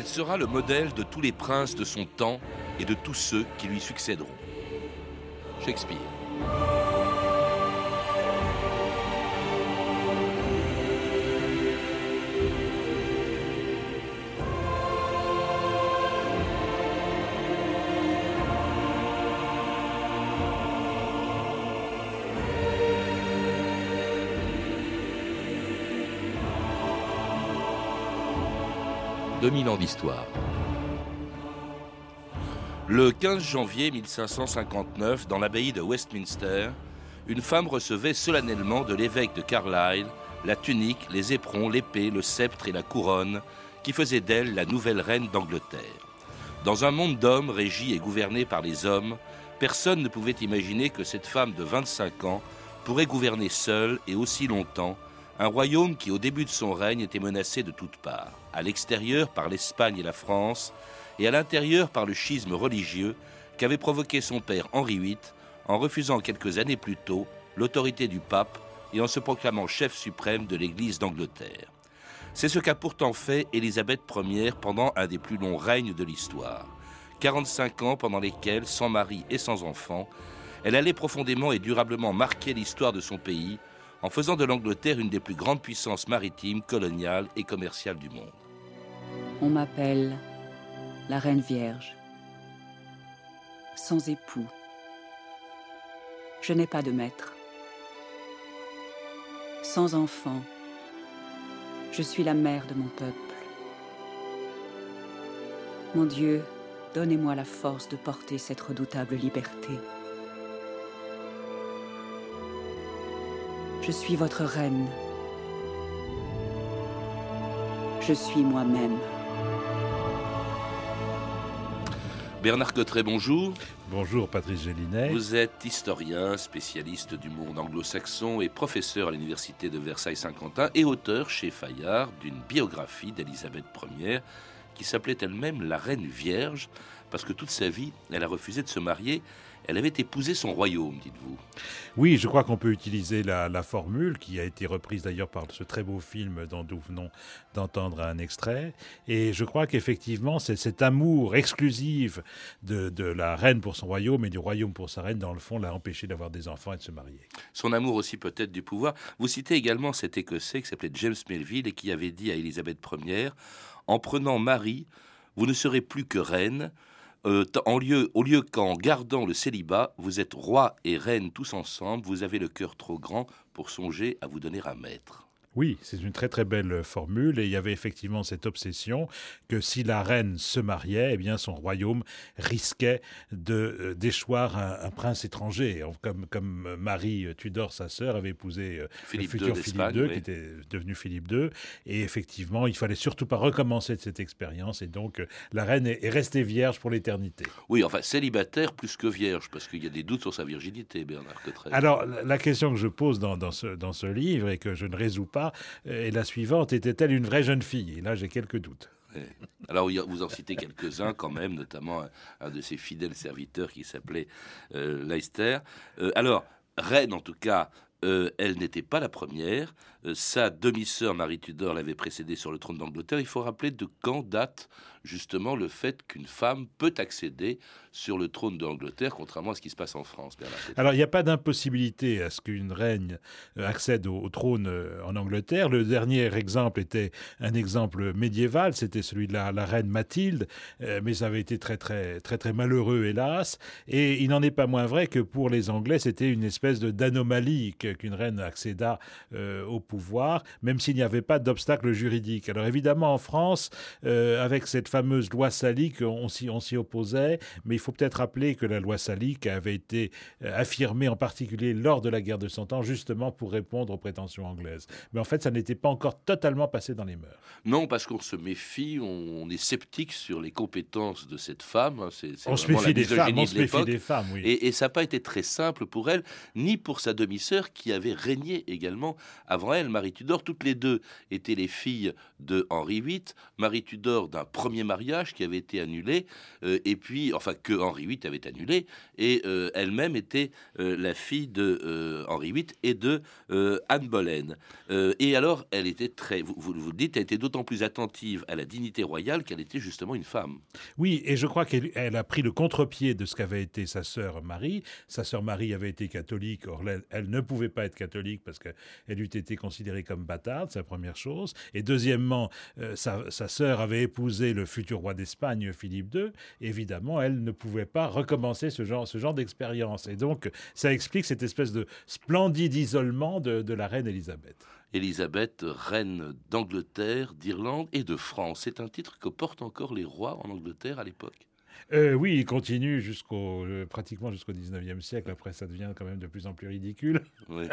Elle 0.00 0.06
sera 0.06 0.38
le 0.38 0.46
modèle 0.46 0.94
de 0.94 1.02
tous 1.02 1.20
les 1.20 1.30
princes 1.30 1.74
de 1.74 1.84
son 1.84 2.06
temps 2.06 2.40
et 2.78 2.86
de 2.86 2.94
tous 2.94 3.12
ceux 3.12 3.44
qui 3.58 3.66
lui 3.66 3.80
succéderont. 3.80 4.32
Shakespeare. 5.62 5.98
2000 29.50 29.68
ans 29.68 29.76
d'histoire. 29.76 30.26
Le 32.86 33.10
15 33.10 33.42
janvier 33.42 33.90
1559, 33.90 35.26
dans 35.26 35.40
l'abbaye 35.40 35.72
de 35.72 35.80
Westminster, 35.80 36.68
une 37.26 37.40
femme 37.40 37.66
recevait 37.66 38.14
solennellement 38.14 38.82
de 38.82 38.94
l'évêque 38.94 39.34
de 39.34 39.40
Carlisle 39.40 40.06
la 40.44 40.54
tunique, 40.54 41.04
les 41.10 41.32
éperons, 41.32 41.68
l'épée, 41.68 42.10
le 42.10 42.22
sceptre 42.22 42.68
et 42.68 42.72
la 42.72 42.84
couronne 42.84 43.40
qui 43.82 43.92
faisaient 43.92 44.20
d'elle 44.20 44.54
la 44.54 44.66
nouvelle 44.66 45.00
reine 45.00 45.26
d'Angleterre. 45.32 45.80
Dans 46.64 46.84
un 46.84 46.92
monde 46.92 47.18
d'hommes 47.18 47.50
régi 47.50 47.92
et 47.92 47.98
gouverné 47.98 48.44
par 48.44 48.62
les 48.62 48.86
hommes, 48.86 49.16
personne 49.58 50.00
ne 50.00 50.08
pouvait 50.08 50.36
imaginer 50.42 50.90
que 50.90 51.02
cette 51.02 51.26
femme 51.26 51.54
de 51.54 51.64
25 51.64 52.22
ans 52.22 52.40
pourrait 52.84 53.06
gouverner 53.06 53.48
seule 53.48 53.98
et 54.06 54.14
aussi 54.14 54.46
longtemps 54.46 54.96
un 55.40 55.48
royaume 55.48 55.96
qui, 55.96 56.12
au 56.12 56.18
début 56.18 56.44
de 56.44 56.50
son 56.50 56.72
règne, 56.72 57.00
était 57.00 57.18
menacé 57.18 57.64
de 57.64 57.72
toutes 57.72 57.96
parts, 57.96 58.38
à 58.52 58.62
l'extérieur 58.62 59.28
par 59.28 59.48
l'Espagne 59.48 59.98
et 59.98 60.02
la 60.02 60.12
France, 60.12 60.72
et 61.18 61.26
à 61.26 61.30
l'intérieur 61.30 61.90
par 61.90 62.06
le 62.06 62.14
schisme 62.14 62.54
religieux 62.54 63.14
qu'avait 63.58 63.78
provoqué 63.78 64.20
son 64.20 64.40
père 64.40 64.68
Henri 64.72 64.98
VIII 64.98 65.18
en 65.66 65.78
refusant 65.78 66.20
quelques 66.20 66.58
années 66.58 66.76
plus 66.76 66.96
tôt 66.96 67.26
l'autorité 67.56 68.08
du 68.08 68.20
pape 68.20 68.58
et 68.92 69.00
en 69.00 69.06
se 69.06 69.20
proclamant 69.20 69.66
chef 69.66 69.94
suprême 69.94 70.46
de 70.46 70.56
l'Église 70.56 70.98
d'Angleterre. 70.98 71.70
C'est 72.32 72.48
ce 72.48 72.58
qu'a 72.58 72.74
pourtant 72.74 73.12
fait 73.12 73.46
Élisabeth 73.52 74.00
Ier 74.16 74.52
pendant 74.60 74.92
un 74.96 75.06
des 75.06 75.18
plus 75.18 75.36
longs 75.36 75.56
règnes 75.56 75.94
de 75.94 76.04
l'histoire. 76.04 76.66
45 77.20 77.82
ans 77.82 77.96
pendant 77.96 78.20
lesquels, 78.20 78.66
sans 78.66 78.88
mari 78.88 79.24
et 79.28 79.38
sans 79.38 79.62
enfant, 79.64 80.08
elle 80.64 80.76
allait 80.76 80.92
profondément 80.92 81.52
et 81.52 81.58
durablement 81.58 82.12
marquer 82.12 82.54
l'histoire 82.54 82.92
de 82.92 83.00
son 83.00 83.18
pays 83.18 83.58
en 84.02 84.10
faisant 84.10 84.36
de 84.36 84.44
l'Angleterre 84.44 84.98
une 84.98 85.10
des 85.10 85.20
plus 85.20 85.34
grandes 85.34 85.62
puissances 85.62 86.08
maritimes, 86.08 86.62
coloniales 86.62 87.28
et 87.36 87.44
commerciales 87.44 87.98
du 87.98 88.08
monde. 88.08 88.39
On 89.42 89.48
m'appelle 89.48 90.16
la 91.08 91.18
Reine 91.18 91.40
Vierge, 91.40 91.96
sans 93.76 94.08
époux. 94.08 94.46
Je 96.42 96.52
n'ai 96.52 96.66
pas 96.66 96.82
de 96.82 96.90
maître. 96.90 97.34
Sans 99.62 99.94
enfant, 99.94 100.40
je 101.92 102.02
suis 102.02 102.24
la 102.24 102.34
mère 102.34 102.66
de 102.66 102.74
mon 102.74 102.88
peuple. 102.88 103.34
Mon 105.94 106.04
Dieu, 106.04 106.44
donnez-moi 106.94 107.34
la 107.34 107.44
force 107.44 107.88
de 107.88 107.96
porter 107.96 108.38
cette 108.38 108.60
redoutable 108.60 109.16
liberté. 109.16 109.72
Je 113.82 113.90
suis 113.90 114.14
votre 114.14 114.44
reine. 114.44 114.86
Je 118.10 118.14
suis 118.16 118.42
moi-même. 118.42 118.98
Bernard 122.42 122.72
Cotteret, 122.72 123.04
bonjour. 123.04 123.54
Bonjour 123.88 124.28
Patrice 124.28 124.62
Gélinet. 124.62 125.10
Vous 125.10 125.36
êtes 125.36 125.64
historien, 125.64 126.36
spécialiste 126.36 127.14
du 127.14 127.30
monde 127.30 127.56
anglo-saxon 127.56 128.40
et 128.40 128.48
professeur 128.48 129.06
à 129.06 129.10
l'université 129.12 129.70
de 129.70 129.78
Versailles-Saint-Quentin 129.78 130.70
et 130.74 130.84
auteur 130.84 131.30
chez 131.30 131.52
Fayard 131.52 132.10
d'une 132.20 132.40
biographie 132.48 133.12
d'Élisabeth 133.12 133.66
Ier 134.00 134.18
qui 134.74 134.82
s'appelait 134.82 135.18
elle-même 135.20 135.62
la 135.62 135.78
Reine 135.78 136.06
Vierge 136.06 136.68
parce 137.10 137.24
que 137.24 137.32
toute 137.32 137.50
sa 137.50 137.68
vie, 137.68 137.92
elle 138.10 138.24
a 138.24 138.28
refusé 138.28 138.62
de 138.62 138.68
se 138.68 138.80
marier 138.80 139.22
elle 139.70 139.78
avait 139.78 139.92
épousé 139.98 140.34
son 140.34 140.52
royaume, 140.52 140.98
dites-vous. 141.02 141.38
Oui, 141.96 142.16
je 142.16 142.26
crois 142.26 142.44
qu'on 142.44 142.56
peut 142.56 142.72
utiliser 142.72 143.22
la, 143.22 143.62
formule 143.62 144.18
qui 144.18 144.40
a 144.40 144.44
été 144.44 144.66
reprise 144.66 145.02
d'ailleurs 145.02 145.28
par 145.28 145.44
ce 145.50 145.62
très 145.62 145.82
beau 145.82 146.00
film 146.00 146.46
dont 146.46 146.66
nous 146.68 146.80
venons 146.80 147.10
d'entendre 147.54 148.00
un 148.00 148.18
extrait. 148.18 148.74
Et 149.06 149.32
je 149.32 149.44
crois 149.44 149.66
qu'effectivement, 149.66 150.38
c'est 150.38 150.56
cet 150.56 150.82
amour 150.82 151.36
exclusif 151.36 152.20
de, 152.62 153.04
la 153.04 153.36
reine 153.36 153.60
pour 153.60 153.76
son 153.76 153.86
royaume 153.86 154.24
et 154.24 154.30
du 154.30 154.38
royaume 154.38 154.72
pour 154.72 154.88
sa 154.88 155.02
reine, 155.02 155.18
dans 155.18 155.34
le 155.34 155.40
fond, 155.40 155.58
l'a 155.58 155.74
empêché 155.74 156.06
d'avoir 156.06 156.30
des 156.30 156.48
enfants 156.48 156.72
et 156.72 156.76
de 156.76 156.82
se 156.82 156.90
marier. 156.90 157.20
Son 157.52 157.72
amour 157.72 157.94
aussi 157.94 158.16
peut-être 158.16 158.50
du 158.50 158.62
pouvoir. 158.62 158.94
Vous 159.18 159.28
citez 159.28 159.54
également 159.54 159.92
cet 159.92 160.16
Écossais 160.16 160.62
qui 160.62 160.68
s'appelait 160.68 160.90
James 160.94 161.14
Melville 161.28 161.68
et 161.68 161.72
qui 161.72 161.92
avait 161.92 162.12
dit 162.12 162.32
à 162.32 162.34
Élisabeth 162.34 162.78
Ier, 163.04 163.30
en 163.86 163.98
prenant 163.98 164.38
Marie, 164.38 164.86
vous 165.36 165.46
ne 165.46 165.52
serez 165.52 165.80
plus 165.80 166.04
que 166.04 166.18
reine, 166.18 166.72
euh, 167.26 167.44
au 167.66 167.78
lieu 168.22 168.42
qu'en 168.42 168.74
gardant 168.76 169.26
le 169.26 169.34
célibat, 169.34 169.94
vous 169.98 170.20
êtes 170.20 170.34
roi 170.34 170.76
et 170.84 170.96
reine 170.96 171.30
tous 171.30 171.54
ensemble, 171.54 172.06
vous 172.06 172.22
avez 172.22 172.38
le 172.38 172.48
cœur 172.48 172.76
trop 172.76 172.98
grand 172.98 173.26
pour 173.52 173.70
songer 173.70 174.18
à 174.20 174.26
vous 174.26 174.40
donner 174.40 174.60
un 174.64 174.74
maître. 174.74 175.29
Oui, 175.56 175.78
c'est 175.82 176.00
une 176.00 176.12
très 176.12 176.28
très 176.28 176.44
belle 176.44 176.84
formule 176.84 177.40
et 177.40 177.44
il 177.44 177.50
y 177.50 177.56
avait 177.56 177.72
effectivement 177.72 178.22
cette 178.22 178.46
obsession 178.46 179.08
que 179.48 179.60
si 179.60 179.82
la 179.82 180.04
reine 180.04 180.38
se 180.38 180.60
mariait, 180.60 181.14
eh 181.14 181.16
bien 181.16 181.38
son 181.38 181.54
royaume 181.54 182.04
risquait 182.36 183.02
de 183.32 183.54
euh, 183.54 183.94
déchoir 183.94 184.56
un, 184.56 184.90
prince 184.90 185.24
étranger, 185.24 185.84
comme, 186.02 186.26
comme 186.26 186.76
Marie 186.76 187.26
Tudor, 187.36 187.72
sa 187.72 187.88
sœur, 187.88 188.14
avait 188.14 188.28
épousé 188.28 188.78
euh, 188.78 188.88
le 189.12 189.22
futur 189.24 189.56
Philippe 189.56 189.96
II, 189.96 190.08
qui 190.08 190.18
était 190.18 190.44
devenu 190.70 190.94
Philippe 190.94 191.30
II. 191.32 191.50
Et 191.84 192.02
effectivement, 192.02 192.68
il 192.68 192.76
fallait 192.76 192.94
surtout 192.94 193.26
pas 193.26 193.36
recommencer 193.36 193.96
de 193.96 194.00
cette 194.00 194.20
expérience 194.20 194.82
et 194.82 194.86
donc 194.86 195.18
euh, 195.18 195.26
la 195.52 195.64
reine 195.64 195.88
est, 195.88 196.10
restée 196.10 196.44
vierge 196.44 196.78
pour 196.78 196.90
l'éternité. 196.90 197.44
Oui, 197.68 197.82
enfin 197.82 198.02
célibataire 198.02 198.72
plus 198.72 198.96
que 198.96 199.08
vierge, 199.08 199.48
parce 199.50 199.66
qu'il 199.66 199.82
y 199.82 199.86
a 199.88 199.90
des 199.90 200.04
doutes 200.04 200.20
sur 200.20 200.34
sa 200.34 200.44
virginité, 200.44 201.04
Bernard 201.04 201.42
Cotteret. 201.42 201.72
Alors 201.72 202.06
la 202.06 202.38
question 202.38 202.70
que 202.70 202.78
je 202.78 202.88
pose 202.88 203.18
dans, 203.18 203.36
dans, 203.36 203.50
ce, 203.50 203.66
dans 203.66 203.92
ce 203.92 204.06
livre 204.06 204.48
et 204.48 204.58
que 204.58 204.76
je 204.76 204.86
ne 204.86 204.94
résous 204.94 205.26
pas, 205.26 205.39
euh, 205.86 206.06
et 206.06 206.10
la 206.10 206.24
suivante, 206.24 206.72
était-elle 206.72 207.12
une 207.12 207.24
vraie 207.24 207.42
jeune 207.42 207.62
fille? 207.62 207.98
Et 207.98 208.00
là, 208.00 208.14
j'ai 208.14 208.28
quelques 208.28 208.58
doutes. 208.58 208.90
Alors, 209.68 209.90
vous 210.08 210.22
en 210.22 210.28
citez 210.28 210.56
quelques-uns 210.56 211.14
quand 211.14 211.30
même, 211.30 211.54
notamment 211.54 212.04
un, 212.40 212.50
de 212.50 212.60
ses 212.60 212.76
fidèles 212.76 213.14
serviteurs 213.14 213.70
qui 213.70 213.84
s'appelait 213.84 214.28
euh, 214.74 215.04
Leicester. 215.04 215.58
Euh, 215.98 216.12
alors, 216.14 216.44
reine 216.78 217.12
en 217.12 217.20
tout 217.20 217.34
cas, 217.34 217.70
elle 218.02 218.58
n'était 218.58 218.82
pas 218.82 219.00
la 219.00 219.08
première. 219.08 219.74
sa 220.14 220.50
demi-sœur 220.50 221.14
Marie 221.14 221.38
Tudor 221.38 221.74
l'avait 221.74 221.94
précédée 221.94 222.36
sur 222.36 222.52
le 222.52 222.58
trône 222.58 222.78
d'Angleterre. 222.78 223.20
Il 223.20 223.26
faut 223.26 223.42
rappeler 223.42 223.70
de 223.70 223.86
quand 224.02 224.26
date 224.26 224.68
justement 225.04 225.56
le 225.56 225.68
fait 225.68 226.02
qu'une 226.06 226.26
femme 226.26 226.66
peut 226.78 226.94
accéder 226.98 227.58
sur 227.92 228.18
le 228.18 228.28
trône 228.28 228.56
d'Angleterre, 228.56 229.12
contrairement 229.14 229.50
à 229.50 229.54
ce 229.54 229.60
qui 229.60 229.70
se 229.70 229.76
passe 229.76 229.96
en 229.96 230.04
France. 230.04 230.36
Alors, 230.76 230.92
il 230.92 230.96
n'y 230.96 231.02
a 231.02 231.08
pas 231.08 231.22
d'impossibilité 231.22 232.22
à 232.22 232.30
ce 232.30 232.40
qu'une 232.40 232.72
reine 232.72 233.18
euh, 233.58 233.66
accède 233.66 234.06
au, 234.06 234.28
trône 234.28 234.68
euh, 234.68 235.02
en 235.04 235.16
Angleterre. 235.16 235.68
Le 235.68 235.84
dernier 235.84 236.32
exemple 236.36 236.80
était 236.80 237.10
un 237.40 237.54
exemple 237.54 238.12
médiéval, 238.14 238.74
c'était 238.74 239.02
celui 239.02 239.26
de 239.26 239.32
la, 239.32 239.50
reine 239.64 239.88
Mathilde, 239.88 240.46
euh, 240.82 241.00
mais 241.02 241.14
ça 241.14 241.26
avait 241.26 241.40
été 241.40 241.58
très, 241.58 241.76
très, 241.76 242.20
très, 242.20 242.38
très 242.38 242.52
malheureux, 242.52 243.06
hélas. 243.06 243.58
Et 243.88 244.22
il 244.22 244.30
n'en 244.30 244.42
est 244.42 244.52
pas 244.52 244.66
moins 244.66 244.86
vrai 244.86 245.08
que 245.08 245.18
pour 245.18 245.50
les 245.50 245.68
Anglais, 245.68 245.98
c'était 245.98 246.30
une 246.30 246.44
espèce 246.44 246.78
d'anomalie 246.80 247.74
qu'une 247.94 248.14
reine 248.14 248.40
accéda 248.40 248.98
au 249.32 249.80
pouvoir, 249.80 250.42
même 250.62 250.80
s'il 250.80 250.94
n'y 250.94 251.02
avait 251.02 251.22
pas 251.22 251.38
d'obstacle 251.38 251.92
juridique. 251.92 252.48
Alors, 252.48 252.66
évidemment, 252.66 253.14
en 253.14 253.18
France, 253.18 253.70
avec 254.02 254.66
cette 254.66 254.88
fameuse 254.88 255.30
loi 255.30 255.50
salique, 255.50 256.02
on 256.02 256.28
s'y 256.28 256.76
opposait, 256.76 257.38
mais 257.64 257.74
il 257.74 257.78
faut 257.78 257.92
peut-être 257.92 258.14
rappeler 258.14 258.54
que 258.54 258.66
la 258.66 258.80
loi 258.80 258.98
salique 258.98 259.46
avait 259.46 259.74
été 259.74 260.10
euh, 260.42 260.58
affirmée 260.58 261.08
en 261.08 261.16
particulier 261.16 261.74
lors 261.74 262.00
de 262.00 262.08
la 262.08 262.20
guerre 262.20 262.38
de 262.38 262.48
Cent 262.48 262.72
Ans, 262.72 262.82
justement 262.82 263.32
pour 263.32 263.52
répondre 263.52 263.92
aux 263.92 263.98
prétentions 263.98 264.46
anglaises. 264.46 264.86
Mais 265.12 265.20
en 265.20 265.24
fait, 265.24 265.42
ça 265.42 265.50
n'était 265.50 265.74
pas 265.74 265.88
encore 265.88 266.18
totalement 266.20 266.68
passé 266.68 266.94
dans 266.94 267.04
les 267.04 267.16
mœurs. 267.16 267.38
Non, 267.64 267.86
parce 267.86 268.06
qu'on 268.06 268.20
se 268.20 268.36
méfie, 268.36 268.98
on, 269.00 269.48
est 269.50 269.56
sceptique 269.56 270.12
sur 270.12 270.40
les 270.40 270.50
compétences 270.50 271.26
de 271.26 271.36
cette 271.36 271.62
femme. 271.62 272.08
C'est, 272.10 272.34
on 272.46 272.56
se 272.56 272.70
méfie 272.70 272.94
des 272.94 273.04
femmes, 273.04 273.38
on 273.38 273.46
se 273.46 273.58
méfie 273.58 273.84
des 273.84 273.98
femmes, 273.98 274.26
oui. 274.32 274.42
Et, 274.44 274.66
et 274.66 274.72
ça 274.72 274.86
n'a 274.86 274.90
pas 274.90 275.02
été 275.02 275.20
très 275.20 275.42
simple 275.42 275.86
pour 275.86 276.08
elle, 276.08 276.22
ni 276.54 276.76
pour 276.76 277.00
sa 277.00 277.12
demi-sœur 277.12 277.72
qui 277.80 277.92
avait 277.92 278.12
régné 278.12 278.64
également 278.70 279.16
avant 279.46 279.72
elle. 279.72 279.86
elle, 279.86 279.88
Marie 279.88 280.12
Tudor. 280.12 280.44
Toutes 280.44 280.64
les 280.64 280.74
deux 280.74 281.00
étaient 281.30 281.54
les 281.54 281.66
filles 281.66 282.12
de 282.38 282.66
Henri 282.68 283.00
VIII. 283.00 283.24
Marie 283.56 283.82
Tudor 283.82 284.28
d'un 284.28 284.44
premier 284.44 284.84
mariage 284.84 285.32
qui 285.34 285.44
avait 285.44 285.56
été 285.56 285.80
annulé, 285.80 286.26
euh, 286.62 286.78
et 286.84 286.96
puis, 286.96 287.32
enfin, 287.32 287.54
que 287.54 287.72
Henri 287.72 288.06
VIII 288.06 288.20
avait 288.24 288.46
annulé, 288.46 288.86
et 289.16 289.40
euh, 289.46 289.70
elle-même 289.74 290.16
était 290.16 290.50
euh, 290.78 290.96
la 290.96 291.14
fille 291.14 291.48
de 291.48 292.24
Henri 292.28 292.52
VIII 292.52 292.66
et 292.82 292.94
de 292.94 293.22
Anne 293.88 294.08
Boleyn. 294.08 294.56
et 294.90 295.36
alors, 295.36 295.66
elle 295.70 295.86
était 295.86 296.08
très, 296.08 296.42
vous, 296.42 296.72
le 296.72 296.92
dites, 296.92 297.16
elle 297.16 297.22
était 297.22 297.38
d'autant 297.38 297.64
plus 297.64 297.82
attentive 297.82 298.44
à 298.48 298.54
la 298.54 298.64
dignité 298.64 299.02
royale 299.02 299.44
qu'elle 299.44 299.60
était 299.60 299.78
justement 299.78 300.14
une 300.14 300.24
femme. 300.24 300.58
Oui, 300.98 301.22
et 301.24 301.36
je 301.36 301.46
crois 301.46 301.64
qu'elle 301.64 302.16
a 302.16 302.24
pris 302.24 302.42
le 302.42 302.52
contre-pied 302.52 303.14
de 303.14 303.24
ce 303.24 303.34
qu'avait 303.34 303.62
été 303.62 303.86
sa 303.86 304.02
sœur 304.02 304.42
Marie. 304.42 304.82
Sa 305.08 305.24
sœur 305.24 305.42
Marie 305.42 305.72
avait 305.72 305.88
été 305.88 306.08
catholique, 306.08 306.66
or 306.66 306.82
elle, 307.10 307.30
ne 307.30 307.40
pouvait 307.40 307.68
pas 307.70 307.84
être 307.84 307.94
catholique 307.94 308.42
parce 308.44 308.58
qu'elle 308.58 309.20
eût 309.20 309.24
été 309.24 309.56
considérée 309.56 310.02
comme 310.02 310.24
bâtarde, 310.24 310.70
c'est 310.70 310.78
la 310.78 310.84
première 310.84 311.16
chose. 311.16 311.54
Et 311.74 311.82
deuxièmement, 311.82 312.50
sa, 312.94 313.30
sa 313.30 313.48
sœur 313.48 313.80
avait 313.80 314.02
épousé 314.02 314.52
le 314.54 314.66
futur 314.66 314.98
roi 314.98 315.14
d'Espagne, 315.14 315.72
Philippe 315.72 316.14
II. 316.14 316.32
Évidemment, 316.60 317.20
elle 317.20 317.42
ne 317.42 317.52
pouvait 317.52 317.86
pas 317.86 318.06
recommencer 318.06 318.70
ce 318.70 318.84
genre, 318.84 319.06
ce 319.06 319.18
genre 319.18 319.34
d'expérience. 319.34 320.06
Et 320.06 320.16
donc, 320.16 320.50
ça 320.74 320.92
explique 320.92 321.24
cette 321.24 321.42
espèce 321.42 321.72
de 321.72 321.86
splendide 322.06 322.74
isolement 322.74 323.40
de, 323.40 323.62
de 323.62 323.74
la 323.74 323.88
reine 323.88 324.06
Élisabeth. 324.06 324.56
Élisabeth, 324.92 325.64
reine 325.64 326.34
d'Angleterre, 326.50 327.34
d'Irlande 327.34 327.88
et 327.92 328.02
de 328.02 328.16
France. 328.16 328.62
C'est 328.64 328.80
un 328.80 328.88
titre 328.88 329.18
que 329.18 329.28
portent 329.28 329.62
encore 329.62 329.94
les 329.94 330.04
rois 330.04 330.44
en 330.44 330.50
Angleterre 330.50 330.98
à 330.98 331.04
l'époque? 331.04 331.46
Euh, 331.92 332.14
oui, 332.14 332.36
il 332.36 332.44
continue 332.44 333.00
jusqu'au 333.00 333.64
euh, 333.64 333.84
pratiquement 333.86 334.30
jusqu'au 334.30 334.52
19e 334.52 335.00
siècle. 335.00 335.30
Après, 335.30 335.52
ça 335.52 335.66
devient 335.66 335.90
quand 335.96 336.04
même 336.04 336.18
de 336.18 336.26
plus 336.26 336.46
en 336.46 336.54
plus 336.54 336.68
ridicule. 336.68 337.22
Oui, 337.48 337.66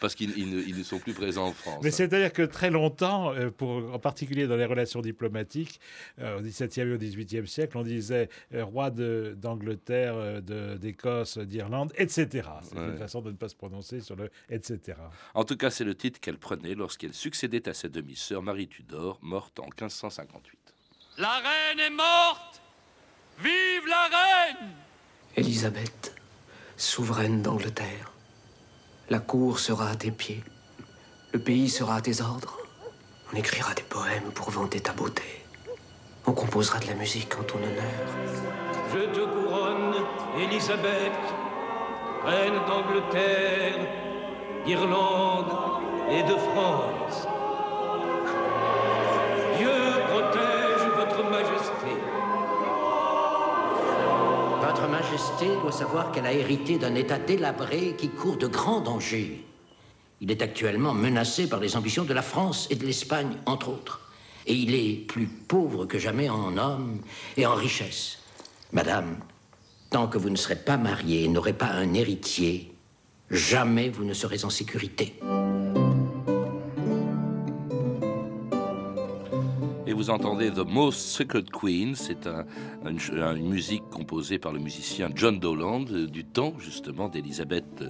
parce 0.00 0.14
qu'ils 0.14 0.50
ne, 0.50 0.82
sont 0.82 0.98
plus 0.98 1.14
présents 1.14 1.46
en 1.46 1.52
France. 1.52 1.80
Mais 1.82 1.88
hein. 1.88 1.92
c'est-à-dire 1.92 2.32
que 2.32 2.42
très 2.42 2.70
longtemps, 2.70 3.32
euh, 3.32 3.50
pour, 3.50 3.94
en 3.94 3.98
particulier 3.98 4.46
dans 4.46 4.56
les 4.56 4.66
relations 4.66 5.00
diplomatiques, 5.00 5.80
au 6.20 6.42
17e 6.42 6.88
et 6.88 6.92
au 6.92 6.98
18e 6.98 7.46
siècle, 7.46 7.78
on 7.78 7.82
disait 7.82 8.28
roi 8.52 8.90
d'Angleterre, 8.90 10.42
d'Écosse, 10.42 11.38
d'Irlande, 11.38 11.92
etc. 11.96 12.48
C'est 12.62 12.76
une 12.76 12.96
façon 12.96 13.22
de 13.22 13.30
ne 13.30 13.36
pas 13.36 13.48
se 13.48 13.54
prononcer 13.54 14.00
sur 14.00 14.16
le 14.16 14.30
etc. 14.50 14.98
En 15.34 15.44
tout 15.44 15.56
cas, 15.56 15.70
c'est 15.70 15.84
le 15.84 15.94
titre 15.94 16.20
qu'elle 16.20 16.38
prenait 16.38 16.74
lorsqu'elle 16.74 17.14
succédait 17.14 17.68
à 17.68 17.74
sa 17.74 17.88
demi-sœur 17.88 18.42
Marie 18.42 18.68
Tudor, 18.68 19.18
morte 19.22 19.58
en 19.60 19.64
1558. 19.64 20.58
La 21.18 21.38
reine 21.38 21.78
est 21.78 21.90
morte 21.90 22.61
Vive 23.38 23.88
la 23.88 24.04
reine 24.04 24.70
Élisabeth, 25.36 26.14
souveraine 26.76 27.42
d'Angleterre, 27.42 28.12
la 29.08 29.18
cour 29.18 29.58
sera 29.58 29.88
à 29.88 29.94
tes 29.94 30.10
pieds, 30.10 30.42
le 31.32 31.38
pays 31.38 31.68
sera 31.68 31.96
à 31.96 32.00
tes 32.00 32.20
ordres. 32.20 32.58
On 33.32 33.36
écrira 33.36 33.72
des 33.74 33.82
poèmes 33.82 34.30
pour 34.34 34.50
vanter 34.50 34.80
ta 34.80 34.92
beauté. 34.92 35.44
On 36.26 36.32
composera 36.32 36.78
de 36.78 36.86
la 36.86 36.94
musique 36.94 37.36
en 37.38 37.42
ton 37.42 37.58
honneur. 37.58 38.06
Je 38.92 38.98
te 38.98 39.20
couronne, 39.20 39.94
Élisabeth, 40.38 41.12
reine 42.24 42.60
d'Angleterre, 42.66 43.86
d'Irlande 44.64 45.52
et 46.10 46.22
de 46.22 46.36
France. 46.36 47.26
Majesté 55.12 55.46
doit 55.60 55.72
savoir 55.72 56.10
qu'elle 56.10 56.24
a 56.24 56.32
hérité 56.32 56.78
d'un 56.78 56.94
État 56.94 57.18
délabré 57.18 57.94
qui 57.98 58.08
court 58.08 58.38
de 58.38 58.46
grands 58.46 58.80
dangers. 58.80 59.44
Il 60.22 60.30
est 60.30 60.40
actuellement 60.40 60.94
menacé 60.94 61.50
par 61.50 61.60
les 61.60 61.76
ambitions 61.76 62.04
de 62.04 62.14
la 62.14 62.22
France 62.22 62.66
et 62.70 62.76
de 62.76 62.86
l'Espagne, 62.86 63.36
entre 63.44 63.68
autres. 63.68 64.00
Et 64.46 64.54
il 64.54 64.74
est 64.74 65.06
plus 65.06 65.26
pauvre 65.26 65.84
que 65.84 65.98
jamais 65.98 66.30
en 66.30 66.56
hommes 66.56 67.02
et 67.36 67.44
en 67.44 67.54
richesse. 67.54 68.20
Madame, 68.72 69.18
tant 69.90 70.08
que 70.08 70.16
vous 70.16 70.30
ne 70.30 70.36
serez 70.36 70.56
pas 70.56 70.78
mariée 70.78 71.24
et 71.24 71.28
n'aurez 71.28 71.52
pas 71.52 71.68
un 71.68 71.92
héritier, 71.92 72.72
jamais 73.30 73.90
vous 73.90 74.04
ne 74.04 74.14
serez 74.14 74.46
en 74.46 74.50
sécurité. 74.50 75.20
Vous 80.02 80.10
entendez 80.10 80.50
The 80.50 80.66
Most 80.66 80.98
Secret 80.98 81.44
Queen. 81.44 81.94
C'est 81.94 82.26
une, 82.84 83.48
musique 83.48 83.84
composée 83.88 84.40
par 84.40 84.52
le 84.52 84.58
musicien 84.58 85.08
John 85.14 85.38
Dowland 85.38 85.84
euh, 85.92 86.08
du 86.08 86.24
temps 86.24 86.54
justement 86.58 87.08
d'Élisabeth 87.08 87.84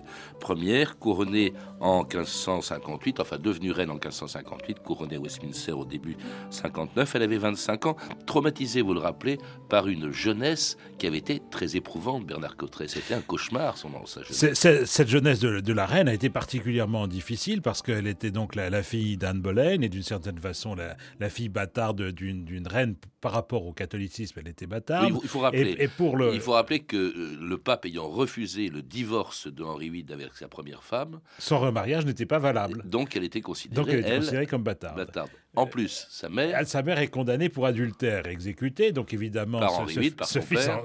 Ier, 0.46 0.84
couronnée 1.00 1.54
en 1.80 2.00
1558, 2.00 3.20
enfin 3.20 3.38
devenue 3.38 3.72
reine 3.72 3.88
en 3.88 3.94
1558, 3.94 4.80
couronnée 4.80 5.16
à 5.16 5.20
Westminster 5.20 5.72
au 5.72 5.86
début 5.86 6.18
59. 6.50 7.14
Elle 7.14 7.22
avait 7.22 7.38
25 7.38 7.86
ans, 7.86 7.96
traumatisée, 8.26 8.82
vous 8.82 8.92
le 8.92 9.00
rappelez, 9.00 9.38
par 9.70 9.88
une 9.88 10.12
jeunesse 10.12 10.76
qui 10.98 11.06
avait 11.06 11.18
été 11.18 11.40
très 11.50 11.76
éprouvante, 11.76 12.26
Bernard 12.26 12.56
Cotteret. 12.56 12.88
C'était 12.88 13.14
un 13.14 13.22
cauchemar, 13.22 13.78
son 13.78 13.90
sa 14.04 14.22
jeunesse. 14.22 14.84
cette 14.84 15.08
jeunesse 15.08 15.40
de, 15.40 15.72
la 15.72 15.86
reine 15.86 16.08
a 16.08 16.14
été 16.14 16.28
particulièrement 16.28 17.06
difficile 17.06 17.62
parce 17.62 17.80
qu'elle 17.80 18.06
était 18.06 18.30
donc 18.30 18.54
la, 18.54 18.82
fille 18.82 19.16
d'Anne 19.16 19.40
Boleyn 19.40 19.80
et 19.80 19.88
d'une 19.88 20.02
certaine 20.02 20.38
façon 20.38 20.74
la, 20.74 20.96
la 21.18 21.30
fille 21.30 21.48
bâtarde 21.48 22.01
d'une 22.10 22.66
reine 22.66 22.96
par 23.20 23.32
rapport 23.32 23.66
au 23.66 23.72
catholicisme, 23.72 24.40
elle 24.40 24.48
était 24.48 24.66
bâtarde. 24.66 25.14
il, 25.22 25.28
faut 25.28 25.40
rappeler, 25.40 25.76
et, 25.78 25.88
pour 25.88 26.16
le... 26.16 26.34
il 26.34 26.40
faut 26.40 26.52
rappeler 26.52 26.80
que 26.80 26.96
euh, 26.96 27.38
le 27.40 27.56
pape 27.58 27.84
ayant 27.86 28.08
refusé 28.08 28.68
le 28.68 28.82
divorce 28.82 29.46
de 29.46 29.62
Henri 29.62 29.90
VIII 29.90 30.12
avec 30.12 30.34
sa 30.34 30.48
première 30.48 30.82
femme, 30.82 31.20
son 31.38 31.60
remariage 31.60 32.04
n'était 32.04 32.26
pas 32.26 32.38
valable. 32.38 32.82
Donc 32.84 33.14
elle 33.16 33.24
était 33.24 33.40
considérée, 33.40 33.84
donc 33.84 33.92
elle 33.92 34.00
était 34.00 34.16
considérée 34.16 34.46
comme 34.46 34.62
bâtarde. 34.62 34.96
bâtarde. 34.96 35.30
En 35.54 35.66
plus, 35.66 36.06
sa 36.08 36.30
mère. 36.30 36.66
Sa 36.66 36.82
mère 36.82 36.98
est 36.98 37.08
condamnée 37.08 37.50
pour 37.50 37.66
adultère, 37.66 38.26
exécutée. 38.26 38.90
Donc 38.90 39.12
évidemment, 39.12 39.60
par 39.60 39.70
ce, 39.70 39.80
Henri 39.82 40.14
ce, 40.24 40.38
père. 40.38 40.82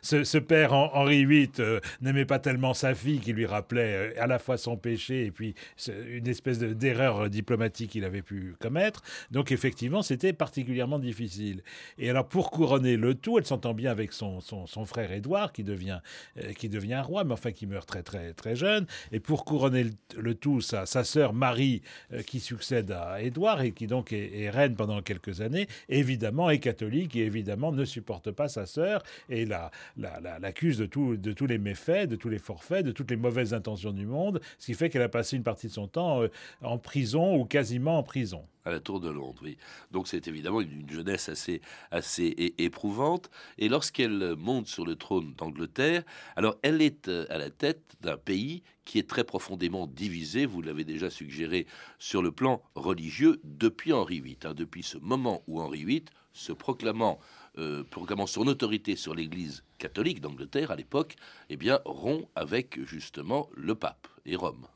ce, 0.00 0.38
père 0.38 0.72
Henri 0.72 1.26
VIII 1.26 1.50
euh, 1.58 1.80
n'aimait 2.00 2.24
pas 2.24 2.38
tellement 2.38 2.72
sa 2.72 2.94
fille 2.94 3.18
qui 3.18 3.32
lui 3.32 3.46
rappelait 3.46 4.12
euh, 4.16 4.22
à 4.22 4.28
la 4.28 4.38
fois 4.38 4.58
son 4.58 4.76
péché 4.76 5.26
et 5.26 5.32
puis 5.32 5.56
une 5.88 6.28
espèce 6.28 6.60
d'erreur 6.60 7.28
diplomatique 7.28 7.90
qu'il 7.90 8.04
avait 8.04 8.22
pu 8.22 8.54
commettre. 8.60 9.02
Donc 9.32 9.50
effectivement, 9.50 10.02
c'était 10.02 10.32
particulièrement 10.32 11.00
difficile. 11.00 11.64
Et 11.98 12.10
alors 12.10 12.28
pour 12.28 12.52
couronner 12.52 12.96
le 12.96 13.14
tout, 13.14 13.38
elle 13.38 13.46
s'entend 13.46 13.74
bien 13.74 13.90
avec 13.90 14.12
son, 14.12 14.40
son, 14.40 14.84
frère 14.84 15.10
Édouard 15.10 15.52
qui 15.52 15.64
devient, 15.64 15.98
euh, 16.38 16.52
qui 16.52 16.68
devient 16.68 17.02
roi, 17.04 17.24
mais 17.24 17.32
enfin 17.32 17.50
qui 17.50 17.66
meurt 17.66 17.88
très 17.88 18.04
très 18.04 18.34
très 18.34 18.54
jeune. 18.54 18.86
Et 19.10 19.18
pour 19.18 19.44
couronner 19.44 19.86
le, 20.16 20.34
tout, 20.36 20.60
sa, 20.60 20.86
sa 20.86 21.02
sœur 21.02 21.32
Marie 21.32 21.82
qui 22.24 22.38
succède 22.38 22.92
à 22.92 23.20
Édouard 23.20 23.62
et 23.62 23.72
qui 23.80 23.86
donc 23.86 24.12
est, 24.12 24.50
reine 24.50 24.76
pendant 24.76 25.00
quelques 25.00 25.40
années, 25.40 25.66
évidemment 25.88 26.50
est 26.50 26.58
catholique 26.58 27.16
et 27.16 27.24
évidemment 27.24 27.72
ne 27.72 27.86
supporte 27.86 28.30
pas 28.30 28.46
sa 28.46 28.66
sœur 28.66 29.02
et 29.30 29.46
l'accuse 29.46 30.80
la, 30.80 30.86
de, 30.86 31.16
de 31.16 31.32
tous 31.32 31.46
les 31.46 31.56
méfaits, 31.56 32.06
de 32.06 32.16
tous 32.16 32.28
les 32.28 32.38
forfaits, 32.38 32.84
de 32.84 32.92
toutes 32.92 33.10
les 33.10 33.16
mauvaises 33.16 33.54
intentions 33.54 33.92
du 33.92 34.04
monde, 34.04 34.42
ce 34.58 34.66
qui 34.66 34.74
fait 34.74 34.90
qu'elle 34.90 35.00
a 35.00 35.08
passé 35.08 35.36
une 35.36 35.44
partie 35.44 35.68
de 35.68 35.72
son 35.72 35.88
temps 35.88 36.20
euh, 36.20 36.28
en 36.60 36.76
prison 36.76 37.36
ou 37.36 37.46
quasiment 37.46 37.96
en 37.96 38.02
prison 38.02 38.44
à 38.64 38.70
la 38.70 38.80
Tour 38.80 39.00
de 39.00 39.08
Londres, 39.08 39.40
oui. 39.42 39.56
Donc 39.90 40.08
c'est 40.08 40.28
évidemment 40.28 40.60
une, 40.60 40.88
jeunesse 40.88 41.28
assez, 41.28 41.60
assez 41.90 42.54
éprouvante. 42.58 43.30
Et 43.58 43.68
lorsqu'elle 43.68 44.34
monte 44.36 44.66
sur 44.66 44.84
le 44.84 44.96
trône 44.96 45.34
d'Angleterre, 45.34 46.02
alors 46.36 46.56
elle 46.62 46.82
est 46.82 47.08
euh, 47.08 47.26
à 47.30 47.38
la 47.38 47.50
tête 47.50 47.96
d'un 48.00 48.16
pays 48.16 48.62
qui 48.84 48.98
est 48.98 49.08
très 49.08 49.24
profondément 49.24 49.86
divisé, 49.86 50.46
vous 50.46 50.62
l'avez 50.62 50.84
déjà 50.84 51.10
suggéré, 51.10 51.66
sur 51.98 52.22
le 52.22 52.32
plan 52.32 52.62
religieux 52.74 53.40
depuis 53.44 53.92
Henri 53.92 54.20
VIII. 54.20 54.38
Hein, 54.44 54.54
depuis 54.54 54.82
ce 54.82 54.98
moment 54.98 55.42
où 55.46 55.60
Henri 55.60 55.84
VIII, 55.84 56.04
se 56.32 56.52
proclamant, 56.52 57.18
euh, 57.58 57.84
proclamant 57.84 58.26
son 58.26 58.46
autorité 58.46 58.96
sur 58.96 59.14
l'Église 59.14 59.64
catholique 59.78 60.20
d'Angleterre 60.20 60.70
à 60.70 60.76
l'époque, 60.76 61.16
eh 61.48 61.56
bien 61.56 61.80
rompt 61.84 62.28
avec 62.34 62.84
justement 62.84 63.48
le 63.54 63.74
pape 63.74 64.08
et 64.26 64.36
Rome. 64.36 64.66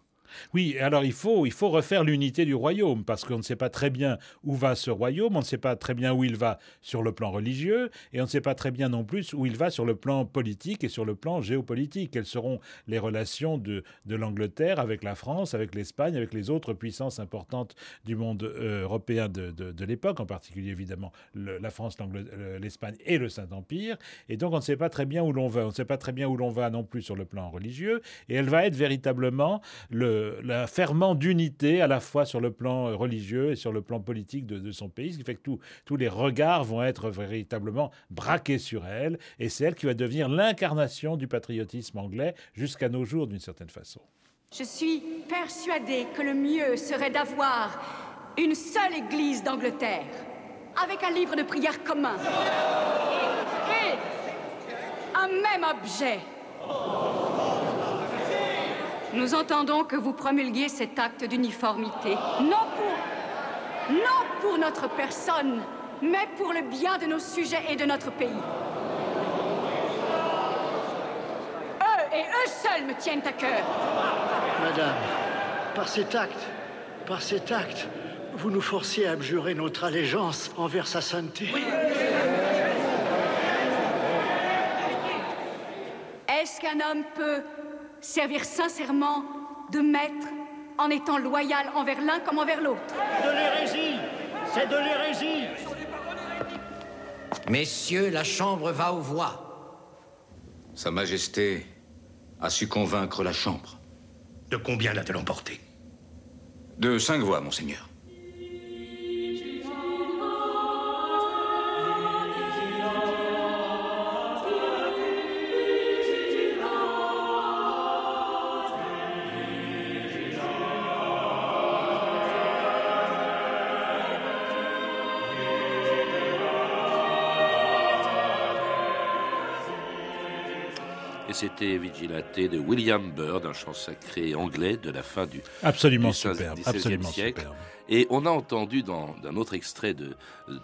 Oui, 0.52 0.76
alors 0.78 1.04
il 1.04 1.12
faut, 1.12 1.46
il 1.46 1.52
faut 1.52 1.70
refaire 1.70 2.04
l'unité 2.04 2.44
du 2.44 2.54
royaume, 2.54 3.04
parce 3.04 3.24
qu'on 3.24 3.38
ne 3.38 3.42
sait 3.42 3.56
pas 3.56 3.70
très 3.70 3.90
bien 3.90 4.18
où 4.42 4.54
va 4.54 4.74
ce 4.74 4.90
royaume, 4.90 5.36
on 5.36 5.40
ne 5.40 5.44
sait 5.44 5.58
pas 5.58 5.76
très 5.76 5.94
bien 5.94 6.12
où 6.12 6.24
il 6.24 6.36
va 6.36 6.58
sur 6.82 7.02
le 7.02 7.12
plan 7.12 7.30
religieux, 7.30 7.90
et 8.12 8.20
on 8.20 8.24
ne 8.24 8.28
sait 8.28 8.40
pas 8.40 8.54
très 8.54 8.70
bien 8.70 8.88
non 8.88 9.04
plus 9.04 9.32
où 9.32 9.46
il 9.46 9.56
va 9.56 9.70
sur 9.70 9.84
le 9.84 9.94
plan 9.94 10.24
politique 10.24 10.84
et 10.84 10.88
sur 10.88 11.04
le 11.04 11.14
plan 11.14 11.40
géopolitique. 11.40 12.10
Quelles 12.12 12.26
seront 12.26 12.60
les 12.86 12.98
relations 12.98 13.58
de, 13.58 13.84
de 14.06 14.16
l'Angleterre 14.16 14.78
avec 14.80 15.02
la 15.02 15.14
France, 15.14 15.54
avec 15.54 15.74
l'Espagne, 15.74 16.16
avec 16.16 16.32
les 16.32 16.50
autres 16.50 16.72
puissances 16.72 17.18
importantes 17.18 17.74
du 18.04 18.16
monde 18.16 18.42
euh, 18.42 18.82
européen 18.82 19.28
de, 19.28 19.50
de, 19.50 19.84
l'époque, 19.84 20.20
en 20.20 20.26
particulier 20.26 20.70
évidemment 20.70 21.12
la 21.34 21.70
France, 21.70 21.96
l'Espagne 22.60 22.96
et 23.04 23.18
le 23.18 23.28
Saint-Empire. 23.28 23.96
Et 24.28 24.36
donc 24.36 24.52
on 24.52 24.56
ne 24.56 24.62
sait 24.62 24.76
pas 24.76 24.88
très 24.88 25.06
bien 25.06 25.22
où 25.22 25.32
l'on 25.32 25.48
va. 25.48 25.64
On 25.64 25.68
ne 25.68 25.72
sait 25.72 25.84
pas 25.84 25.98
très 25.98 26.12
bien 26.12 26.28
où 26.28 26.36
l'on 26.36 26.50
va 26.50 26.70
non 26.70 26.84
plus 26.84 27.02
sur 27.02 27.16
le 27.16 27.24
plan 27.24 27.50
religieux, 27.50 28.00
et 28.28 28.34
elle 28.34 28.48
va 28.48 28.66
être 28.66 28.76
véritablement 28.76 29.60
le 29.90 30.23
le, 30.42 30.66
ferment 30.66 31.14
d'unité 31.14 31.80
à 31.80 31.86
la 31.86 32.00
fois 32.00 32.24
sur 32.24 32.40
le 32.40 32.50
plan 32.50 32.88
euh, 32.88 32.96
religieux 32.96 33.52
et 33.52 33.56
sur 33.56 33.72
le 33.72 33.82
plan 33.82 34.00
politique 34.00 34.46
de, 34.46 34.72
son 34.72 34.88
pays, 34.88 35.12
ce 35.12 35.18
qui 35.18 35.24
fait 35.24 35.34
que 35.34 35.50
tous 35.84 35.96
les 35.96 36.08
regards 36.08 36.64
vont 36.64 36.82
être 36.82 37.10
véritablement 37.10 37.90
braqués 38.10 38.58
sur 38.58 38.86
elle, 38.86 39.18
et 39.38 39.48
c'est 39.48 39.64
elle 39.64 39.74
qui 39.74 39.86
va 39.86 39.94
devenir 39.94 40.28
l'incarnation 40.28 41.16
du 41.16 41.28
patriotisme 41.28 41.98
anglais 41.98 42.34
jusqu'à 42.54 42.88
nos 42.88 43.04
jours 43.04 43.26
d'une 43.26 43.40
certaine 43.40 43.70
façon. 43.70 44.00
Je 44.56 44.64
suis 44.64 45.02
persuadée 45.28 46.06
que 46.16 46.22
le 46.22 46.34
mieux 46.34 46.76
serait 46.76 47.10
d'avoir 47.10 48.32
une 48.38 48.54
seule 48.54 48.94
église 48.94 49.42
d'Angleterre, 49.42 50.06
avec 50.82 51.02
un 51.02 51.10
livre 51.10 51.36
de 51.36 51.42
prière 51.42 51.82
commun. 51.84 52.16
Et 53.70 53.94
un 55.14 55.28
même 55.28 55.64
objet. 55.64 56.20
Nous 59.14 59.34
entendons 59.34 59.84
que 59.84 59.94
vous 59.94 60.12
promulguiez 60.12 60.68
cet 60.68 60.98
acte 60.98 61.24
d'uniformité, 61.24 62.16
non 62.40 62.66
pour, 62.76 63.94
non 63.94 64.24
pour 64.40 64.58
notre 64.58 64.88
personne, 64.88 65.62
mais 66.02 66.28
pour 66.36 66.52
le 66.52 66.62
bien 66.62 66.98
de 66.98 67.06
nos 67.06 67.20
sujets 67.20 67.62
et 67.70 67.76
de 67.76 67.84
notre 67.84 68.10
pays. 68.10 68.28
Eux 71.80 72.16
et 72.16 72.22
eux 72.22 72.48
seuls 72.48 72.86
me 72.86 72.94
tiennent 72.94 73.22
à 73.24 73.32
cœur. 73.32 73.64
Madame, 74.62 74.96
par 75.76 75.88
cet 75.88 76.14
acte, 76.16 76.48
par 77.06 77.22
cet 77.22 77.52
acte, 77.52 77.86
vous 78.36 78.50
nous 78.50 78.60
forciez 78.60 79.06
à 79.06 79.12
abjurer 79.12 79.54
notre 79.54 79.84
allégeance 79.84 80.50
envers 80.56 80.88
sa 80.88 81.00
sainteté. 81.00 81.48
Est-ce 86.28 86.60
qu'un 86.60 86.80
homme 86.80 87.04
peut 87.14 87.42
servir 88.04 88.44
sincèrement 88.44 89.24
de 89.72 89.80
maître 89.80 90.28
en 90.78 90.90
étant 90.90 91.18
loyal 91.18 91.66
envers 91.74 92.00
l'un 92.00 92.20
comme 92.20 92.38
envers 92.38 92.60
l'autre 92.60 92.94
De 93.22 93.30
l'hérésie 93.30 93.98
C'est 94.52 94.68
de 94.68 94.76
l'hérésie 94.76 95.46
Messieurs, 97.48 98.10
la 98.10 98.24
Chambre 98.24 98.70
va 98.72 98.92
aux 98.92 99.00
voix. 99.00 99.40
Sa 100.74 100.90
Majesté 100.90 101.66
a 102.40 102.48
su 102.48 102.68
convaincre 102.68 103.22
la 103.22 103.32
Chambre. 103.32 103.78
De 104.50 104.56
combien 104.56 104.94
l'a-t-elle 104.94 105.16
emporté 105.16 105.60
De 106.78 106.98
cinq 106.98 107.20
voix, 107.20 107.40
Monseigneur. 107.40 107.88
C'était 131.34 131.76
Vigilate 131.78 132.38
de 132.38 132.58
William 132.58 133.10
Byrd, 133.10 133.44
un 133.44 133.52
chant 133.52 133.74
sacré 133.74 134.34
anglais 134.34 134.76
de 134.76 134.90
la 134.90 135.02
fin 135.02 135.26
du, 135.26 135.42
absolument 135.62 136.10
du 136.10 136.14
superbe, 136.14 136.60
absolument 136.64 137.08
siècle. 137.10 137.40
Superbe. 137.40 137.56
Et 137.88 138.06
on 138.08 138.24
a 138.24 138.30
entendu 138.30 138.82
dans 138.82 139.14
un 139.24 139.36
autre 139.36 139.54
extrait 139.54 139.94
de, 139.94 140.16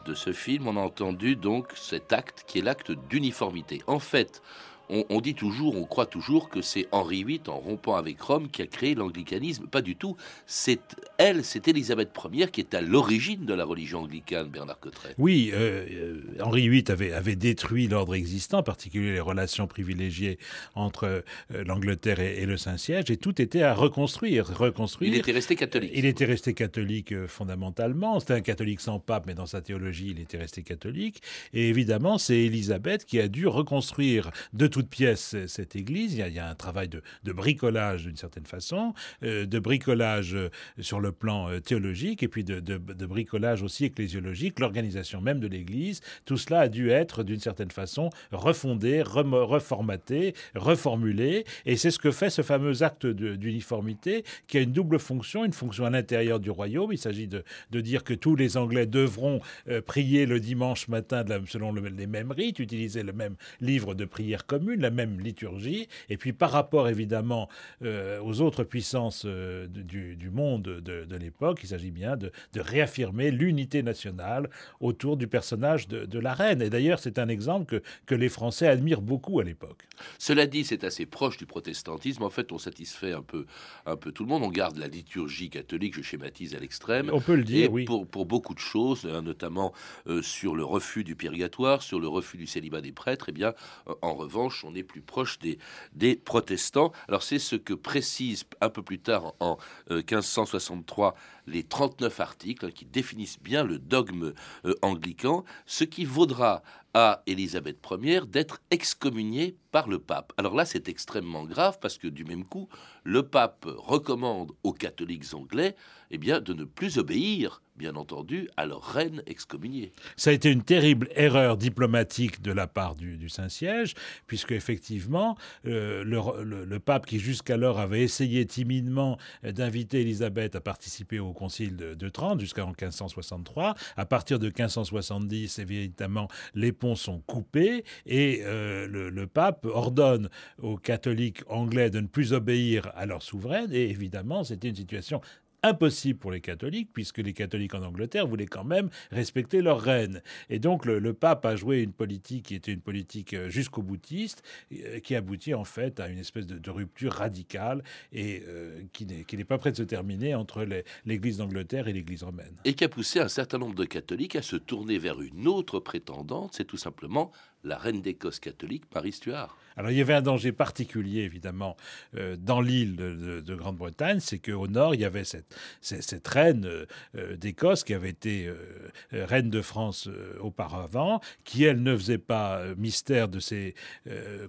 de 0.04 0.14
ce 0.14 0.32
film, 0.32 0.68
on 0.68 0.76
a 0.76 0.80
entendu 0.80 1.36
donc 1.36 1.72
cet 1.74 2.12
acte 2.12 2.44
qui 2.46 2.60
est 2.60 2.62
l'acte 2.62 2.92
d'uniformité. 2.92 3.82
En 3.86 3.98
fait, 3.98 4.42
on, 4.90 5.20
dit 5.20 5.34
toujours, 5.34 5.76
on 5.76 5.84
croit 5.84 6.06
toujours 6.06 6.48
que 6.48 6.62
c'est 6.62 6.88
Henri 6.92 7.24
VIII, 7.24 7.40
en 7.48 7.58
rompant 7.58 7.94
avec 7.94 8.20
Rome, 8.20 8.48
qui 8.48 8.62
a 8.62 8.66
créé 8.66 8.94
l'anglicanisme. 8.94 9.66
Pas 9.66 9.82
du 9.82 9.96
tout. 9.96 10.16
C'est 10.46 10.80
elle, 11.18 11.44
c'est 11.44 11.68
Élisabeth 11.68 12.10
Ier 12.32 12.48
qui 12.48 12.60
est 12.60 12.74
à 12.74 12.80
l'origine 12.80 13.44
de 13.44 13.54
la 13.54 13.64
religion 13.64 14.00
anglicane, 14.00 14.48
Bernard 14.48 14.80
Cotteret. 14.80 15.14
Oui, 15.18 15.50
euh, 15.52 15.86
euh, 15.90 16.42
Henri 16.42 16.68
VIII 16.68 16.84
avait, 16.88 17.12
avait 17.12 17.36
détruit 17.36 17.88
l'ordre 17.88 18.14
existant, 18.14 18.58
en 18.58 18.62
particulier 18.62 19.12
les 19.12 19.20
relations 19.20 19.66
privilégiées 19.66 20.38
entre 20.74 21.04
euh, 21.04 21.64
l'Angleterre 21.64 22.20
et, 22.20 22.46
le 22.46 22.56
Saint-Siège, 22.56 23.10
et 23.10 23.16
tout 23.16 23.40
était 23.40 23.62
à 23.62 23.74
reconstruire, 23.74 24.46
reconstruire. 24.46 25.12
Il 25.12 25.18
était 25.18 25.32
resté 25.32 25.56
catholique. 25.56 25.92
Il 25.94 26.04
était 26.04 26.24
resté 26.24 26.54
catholique 26.54 27.14
fondamentalement. 27.26 28.18
C'était 28.18 28.34
un 28.34 28.40
catholique 28.40 28.80
sans 28.80 28.98
pape, 28.98 29.26
mais 29.26 29.34
dans 29.34 29.46
sa 29.46 29.60
théologie, 29.60 30.08
il 30.10 30.20
était 30.20 30.38
resté 30.38 30.62
catholique. 30.62 31.22
Et 31.52 31.68
évidemment, 31.68 32.18
c'est 32.18 32.38
Élisabeth 32.38 33.04
qui 33.04 33.20
a 33.20 33.28
dû 33.28 33.46
reconstruire 33.46 34.30
de 34.52 34.66
toute 34.80 34.88
pièce 34.88 35.36
cette 35.46 35.76
église. 35.76 36.14
Il 36.14 36.32
y 36.32 36.38
a, 36.38 36.48
un 36.48 36.54
travail 36.54 36.88
de, 36.88 37.02
bricolage 37.32 38.04
d'une 38.04 38.16
certaine 38.16 38.46
façon, 38.46 38.94
de 39.22 39.58
bricolage 39.58 40.36
sur 40.78 41.00
le 41.00 41.12
plan 41.12 41.50
euh, 41.50 41.60
théologique 41.60 42.22
et 42.22 42.28
puis 42.28 42.44
de, 42.44 42.78
bricolage 42.78 43.62
aussi 43.62 43.84
ecclésiologique, 43.84 44.58
l'organisation 44.58 45.20
même 45.20 45.40
de 45.40 45.46
l'Église, 45.46 46.00
tout 46.24 46.36
cela 46.36 46.60
a 46.60 46.68
dû 46.68 46.90
être 46.90 47.22
d'une 47.22 47.40
certaine 47.40 47.70
façon 47.70 48.10
refondé, 48.32 49.02
reformaté, 49.02 50.34
reformulé, 50.54 51.44
et 51.66 51.76
c'est 51.76 51.90
ce 51.90 51.98
que 51.98 52.10
fait 52.10 52.30
ce 52.30 52.42
fameux 52.42 52.82
acte 52.82 53.06
d'uniformité 53.06 54.24
qui 54.46 54.58
a 54.58 54.60
une 54.60 54.72
double 54.72 54.98
fonction, 54.98 55.44
une 55.44 55.52
fonction 55.52 55.84
à 55.84 55.90
l'intérieur 55.90 56.40
du 56.40 56.50
royaume, 56.50 56.92
il 56.92 56.98
s'agit 56.98 57.28
de, 57.28 57.44
dire 57.80 58.04
que 58.04 58.14
tous 58.14 58.36
les 58.36 58.56
Anglais 58.56 58.86
devront 58.86 59.40
euh, 59.68 59.80
prier 59.80 60.26
le 60.26 60.38
dimanche 60.38 60.88
matin 60.88 61.24
selon 61.46 61.72
les 61.72 62.06
mêmes 62.06 62.30
rites, 62.30 62.58
utiliser 62.58 63.02
le 63.02 63.12
même 63.12 63.36
livre 63.60 63.94
de 63.94 64.04
prière 64.04 64.46
commune, 64.46 64.69
la 64.76 64.90
même 64.90 65.20
liturgie, 65.20 65.88
et 66.08 66.16
puis 66.16 66.32
par 66.32 66.50
rapport 66.50 66.88
évidemment 66.88 67.48
euh, 67.82 68.20
aux 68.20 68.40
autres 68.40 68.64
puissances 68.64 69.26
du, 69.26 70.16
du, 70.16 70.30
monde 70.30 70.62
de, 70.62 71.04
de, 71.04 71.16
l'époque. 71.16 71.60
Il 71.62 71.68
s'agit 71.68 71.90
bien 71.90 72.16
de, 72.16 72.32
réaffirmer 72.56 73.30
l'unité 73.30 73.82
nationale 73.82 74.50
autour 74.80 75.16
du 75.16 75.26
personnage 75.26 75.88
de, 75.88 76.18
la 76.18 76.34
reine. 76.34 76.60
Et 76.60 76.70
d'ailleurs, 76.70 76.98
c'est 76.98 77.18
un 77.18 77.28
exemple 77.28 77.66
que, 77.66 77.82
que 78.06 78.14
les 78.14 78.28
Français 78.28 78.66
admirent 78.66 79.00
beaucoup 79.00 79.40
à 79.40 79.44
l'époque. 79.44 79.86
Cela 80.18 80.46
dit, 80.46 80.64
c'est 80.64 80.84
assez 80.84 81.06
proche 81.06 81.38
du 81.38 81.46
protestantisme. 81.46 82.22
En 82.22 82.30
fait, 82.30 82.52
on 82.52 82.58
satisfait 82.58 83.12
un 83.12 83.22
peu, 83.22 83.46
un 83.86 83.96
peu 83.96 84.12
tout 84.12 84.24
le 84.24 84.28
monde. 84.28 84.42
On 84.42 84.50
garde 84.50 84.76
la 84.76 84.88
liturgie 84.88 85.50
catholique, 85.50 85.94
je 85.94 86.02
schématise 86.02 86.54
à 86.54 86.58
l'extrême. 86.58 87.10
On 87.12 87.20
peut 87.20 87.36
le 87.36 87.44
dire, 87.44 87.72
oui. 87.72 87.84
Pour, 87.84 88.06
pour 88.06 88.26
beaucoup 88.26 88.54
de 88.54 88.58
choses, 88.60 89.06
hein, 89.10 89.22
notamment 89.22 89.72
euh, 90.06 90.22
sur 90.22 90.54
le 90.54 90.64
refus 90.64 91.04
du 91.04 91.16
purgatoire, 91.16 91.82
sur 91.82 92.00
le 92.00 92.08
refus 92.08 92.36
du 92.36 92.46
célibat 92.46 92.80
des 92.80 92.92
prêtres, 92.92 93.26
eh 93.28 93.32
bien, 93.32 93.54
euh, 93.88 93.94
en 94.02 94.14
revanche, 94.14 94.59
on 94.64 94.74
est 94.74 94.82
plus 94.82 95.00
proche 95.00 95.38
des, 95.38 96.16
protestants. 96.16 96.92
Alors, 97.08 97.22
c'est 97.22 97.38
ce 97.38 97.56
que 97.56 97.74
précise 97.74 98.44
un 98.60 98.70
peu 98.70 98.82
plus 98.82 98.98
tard, 98.98 99.34
en 99.40 99.58
1563, 99.90 101.08
euh, 101.08 101.12
les 101.46 101.62
39 101.64 102.20
articles 102.20 102.72
qui 102.72 102.84
définissent 102.84 103.40
bien 103.40 103.64
le 103.64 103.78
dogme 103.78 104.32
euh, 104.64 104.74
anglican, 104.82 105.44
ce 105.66 105.84
qui 105.84 106.04
vaudra 106.04 106.62
à 106.94 107.22
Élisabeth 107.26 107.78
Ier 108.02 108.20
d'être 108.26 108.60
excommuniée 108.70 109.56
par 109.70 109.88
le 109.88 109.98
pape. 109.98 110.32
Alors 110.36 110.54
là, 110.54 110.64
c'est 110.64 110.88
extrêmement 110.88 111.44
grave 111.44 111.78
parce 111.80 111.98
que 111.98 112.08
du 112.08 112.24
même 112.24 112.44
coup, 112.44 112.68
le 113.04 113.22
pape 113.22 113.66
recommande 113.66 114.52
aux 114.62 114.72
catholiques 114.72 115.34
anglais 115.34 115.74
eh 116.10 116.18
bien, 116.18 116.40
de 116.40 116.52
ne 116.52 116.64
plus 116.64 116.98
obéir, 116.98 117.62
bien 117.76 117.94
entendu, 117.94 118.48
à 118.56 118.66
leur 118.66 118.82
reine 118.82 119.22
excommuniée. 119.26 119.92
Ça 120.16 120.30
a 120.30 120.32
été 120.32 120.50
une 120.50 120.62
terrible 120.62 121.08
erreur 121.14 121.56
diplomatique 121.56 122.42
de 122.42 122.52
la 122.52 122.66
part 122.66 122.96
du, 122.96 123.28
Saint-Siège, 123.28 123.94
puisque 124.26 124.52
effectivement, 124.52 125.36
euh, 125.66 126.02
le, 126.04 126.78
pape 126.80 127.06
qui 127.06 127.20
jusqu'alors 127.20 127.78
avait 127.78 128.02
essayé 128.02 128.44
timidement 128.44 129.18
d'inviter 129.44 130.00
Élisabeth 130.00 130.56
à 130.56 130.60
participer 130.60 131.20
au 131.20 131.32
concile 131.32 131.76
de, 131.76 131.94
de 131.94 132.08
Trente 132.08 132.40
jusqu'en 132.40 132.66
1563, 132.66 133.74
à 133.96 134.06
partir 134.06 134.38
de 134.38 134.46
1570, 134.46 135.58
évidemment, 135.60 136.28
les 136.54 136.72
ponts 136.72 136.96
sont 136.96 137.20
coupés 137.20 137.84
et 138.06 138.40
euh, 138.44 138.86
le, 138.88 139.26
pape 139.26 139.59
ordonne 139.64 140.28
aux 140.62 140.76
catholiques 140.76 141.42
anglais 141.48 141.90
de 141.90 142.00
ne 142.00 142.06
plus 142.06 142.32
obéir 142.32 142.90
à 142.94 143.06
leur 143.06 143.22
souveraine. 143.22 143.72
Et 143.72 143.90
évidemment, 143.90 144.44
c'était 144.44 144.68
une 144.68 144.76
situation 144.76 145.20
impossible 145.62 146.18
pour 146.18 146.30
les 146.30 146.40
catholiques, 146.40 146.90
puisque 146.92 147.18
les 147.18 147.32
catholiques 147.32 147.74
en 147.74 147.82
Angleterre 147.82 148.26
voulaient 148.26 148.46
quand 148.46 148.64
même 148.64 148.90
respecter 149.10 149.62
leur 149.62 149.80
reine. 149.80 150.22
Et 150.48 150.58
donc 150.58 150.86
le, 150.86 151.12
pape 151.12 151.44
a 151.44 151.56
joué 151.56 151.82
une 151.82 151.92
politique 151.92 152.46
qui 152.46 152.54
était 152.54 152.72
une 152.72 152.80
politique 152.80 153.34
euh, 153.34 153.48
jusqu'au 153.48 153.82
boutiste, 153.82 154.42
euh, 154.72 155.00
qui 155.00 155.16
aboutit 155.16 155.54
en 155.54 155.64
fait 155.64 156.00
à 156.00 156.08
une 156.08 156.18
espèce 156.18 156.46
de, 156.46 156.70
rupture 156.70 157.12
radicale 157.12 157.82
et 158.12 158.44
qui 158.92 159.06
n'est 159.06 159.44
pas 159.44 159.58
près 159.58 159.72
de 159.72 159.76
se 159.76 159.82
terminer 159.82 160.36
entre 160.36 160.64
l'Église 161.04 161.38
d'Angleterre 161.38 161.88
et 161.88 161.92
l'Église 161.92 162.22
romaine. 162.22 162.54
Et 162.64 162.74
qui 162.74 162.84
a 162.84 162.88
poussé 162.88 163.18
un 163.18 163.28
certain 163.28 163.58
nombre 163.58 163.74
de 163.74 163.84
catholiques 163.84 164.36
à 164.36 164.42
se 164.42 164.56
tourner 164.56 164.98
vers 164.98 165.20
une 165.20 165.48
autre 165.48 165.80
prétendante, 165.80 166.54
c'est 166.54 166.64
tout 166.64 166.76
simplement 166.76 167.32
la 167.64 167.76
reine 167.76 168.00
d'Écosse 168.00 168.40
catholique, 168.40 168.84
Marie 168.94 169.12
Stuart. 169.12 169.56
Alors 169.80 169.92
il 169.92 169.96
y 169.96 170.02
avait 170.02 170.12
un 170.12 170.20
danger 170.20 170.52
particulier, 170.52 171.22
évidemment, 171.22 171.74
euh, 172.14 172.36
dans 172.38 172.60
l'île 172.60 172.96
de, 172.96 173.54
Grande-Bretagne, 173.54 174.20
c'est 174.20 174.38
qu'au 174.38 174.68
nord, 174.68 174.94
il 174.94 175.00
y 175.00 175.06
avait 175.06 175.24
cette, 175.24 176.28
reine 176.28 176.68
euh, 177.16 177.36
d'Écosse 177.36 177.82
qui 177.82 177.94
avait 177.94 178.10
été 178.10 178.46
euh, 178.46 179.24
reine 179.26 179.48
de 179.48 179.62
France 179.62 180.06
auparavant, 180.38 181.22
qui, 181.44 181.64
elle, 181.64 181.82
ne 181.82 181.96
faisait 181.96 182.18
pas 182.18 182.62
mystère 182.76 183.28
de 183.28 183.40
ses 183.40 183.74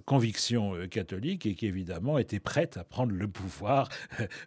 convictions 0.04 0.74
catholiques 0.90 1.46
et 1.46 1.54
qui, 1.54 1.66
évidemment, 1.66 2.18
était 2.18 2.38
prête 2.38 2.76
à 2.76 2.84
prendre 2.84 3.12
le 3.12 3.26
pouvoir 3.26 3.88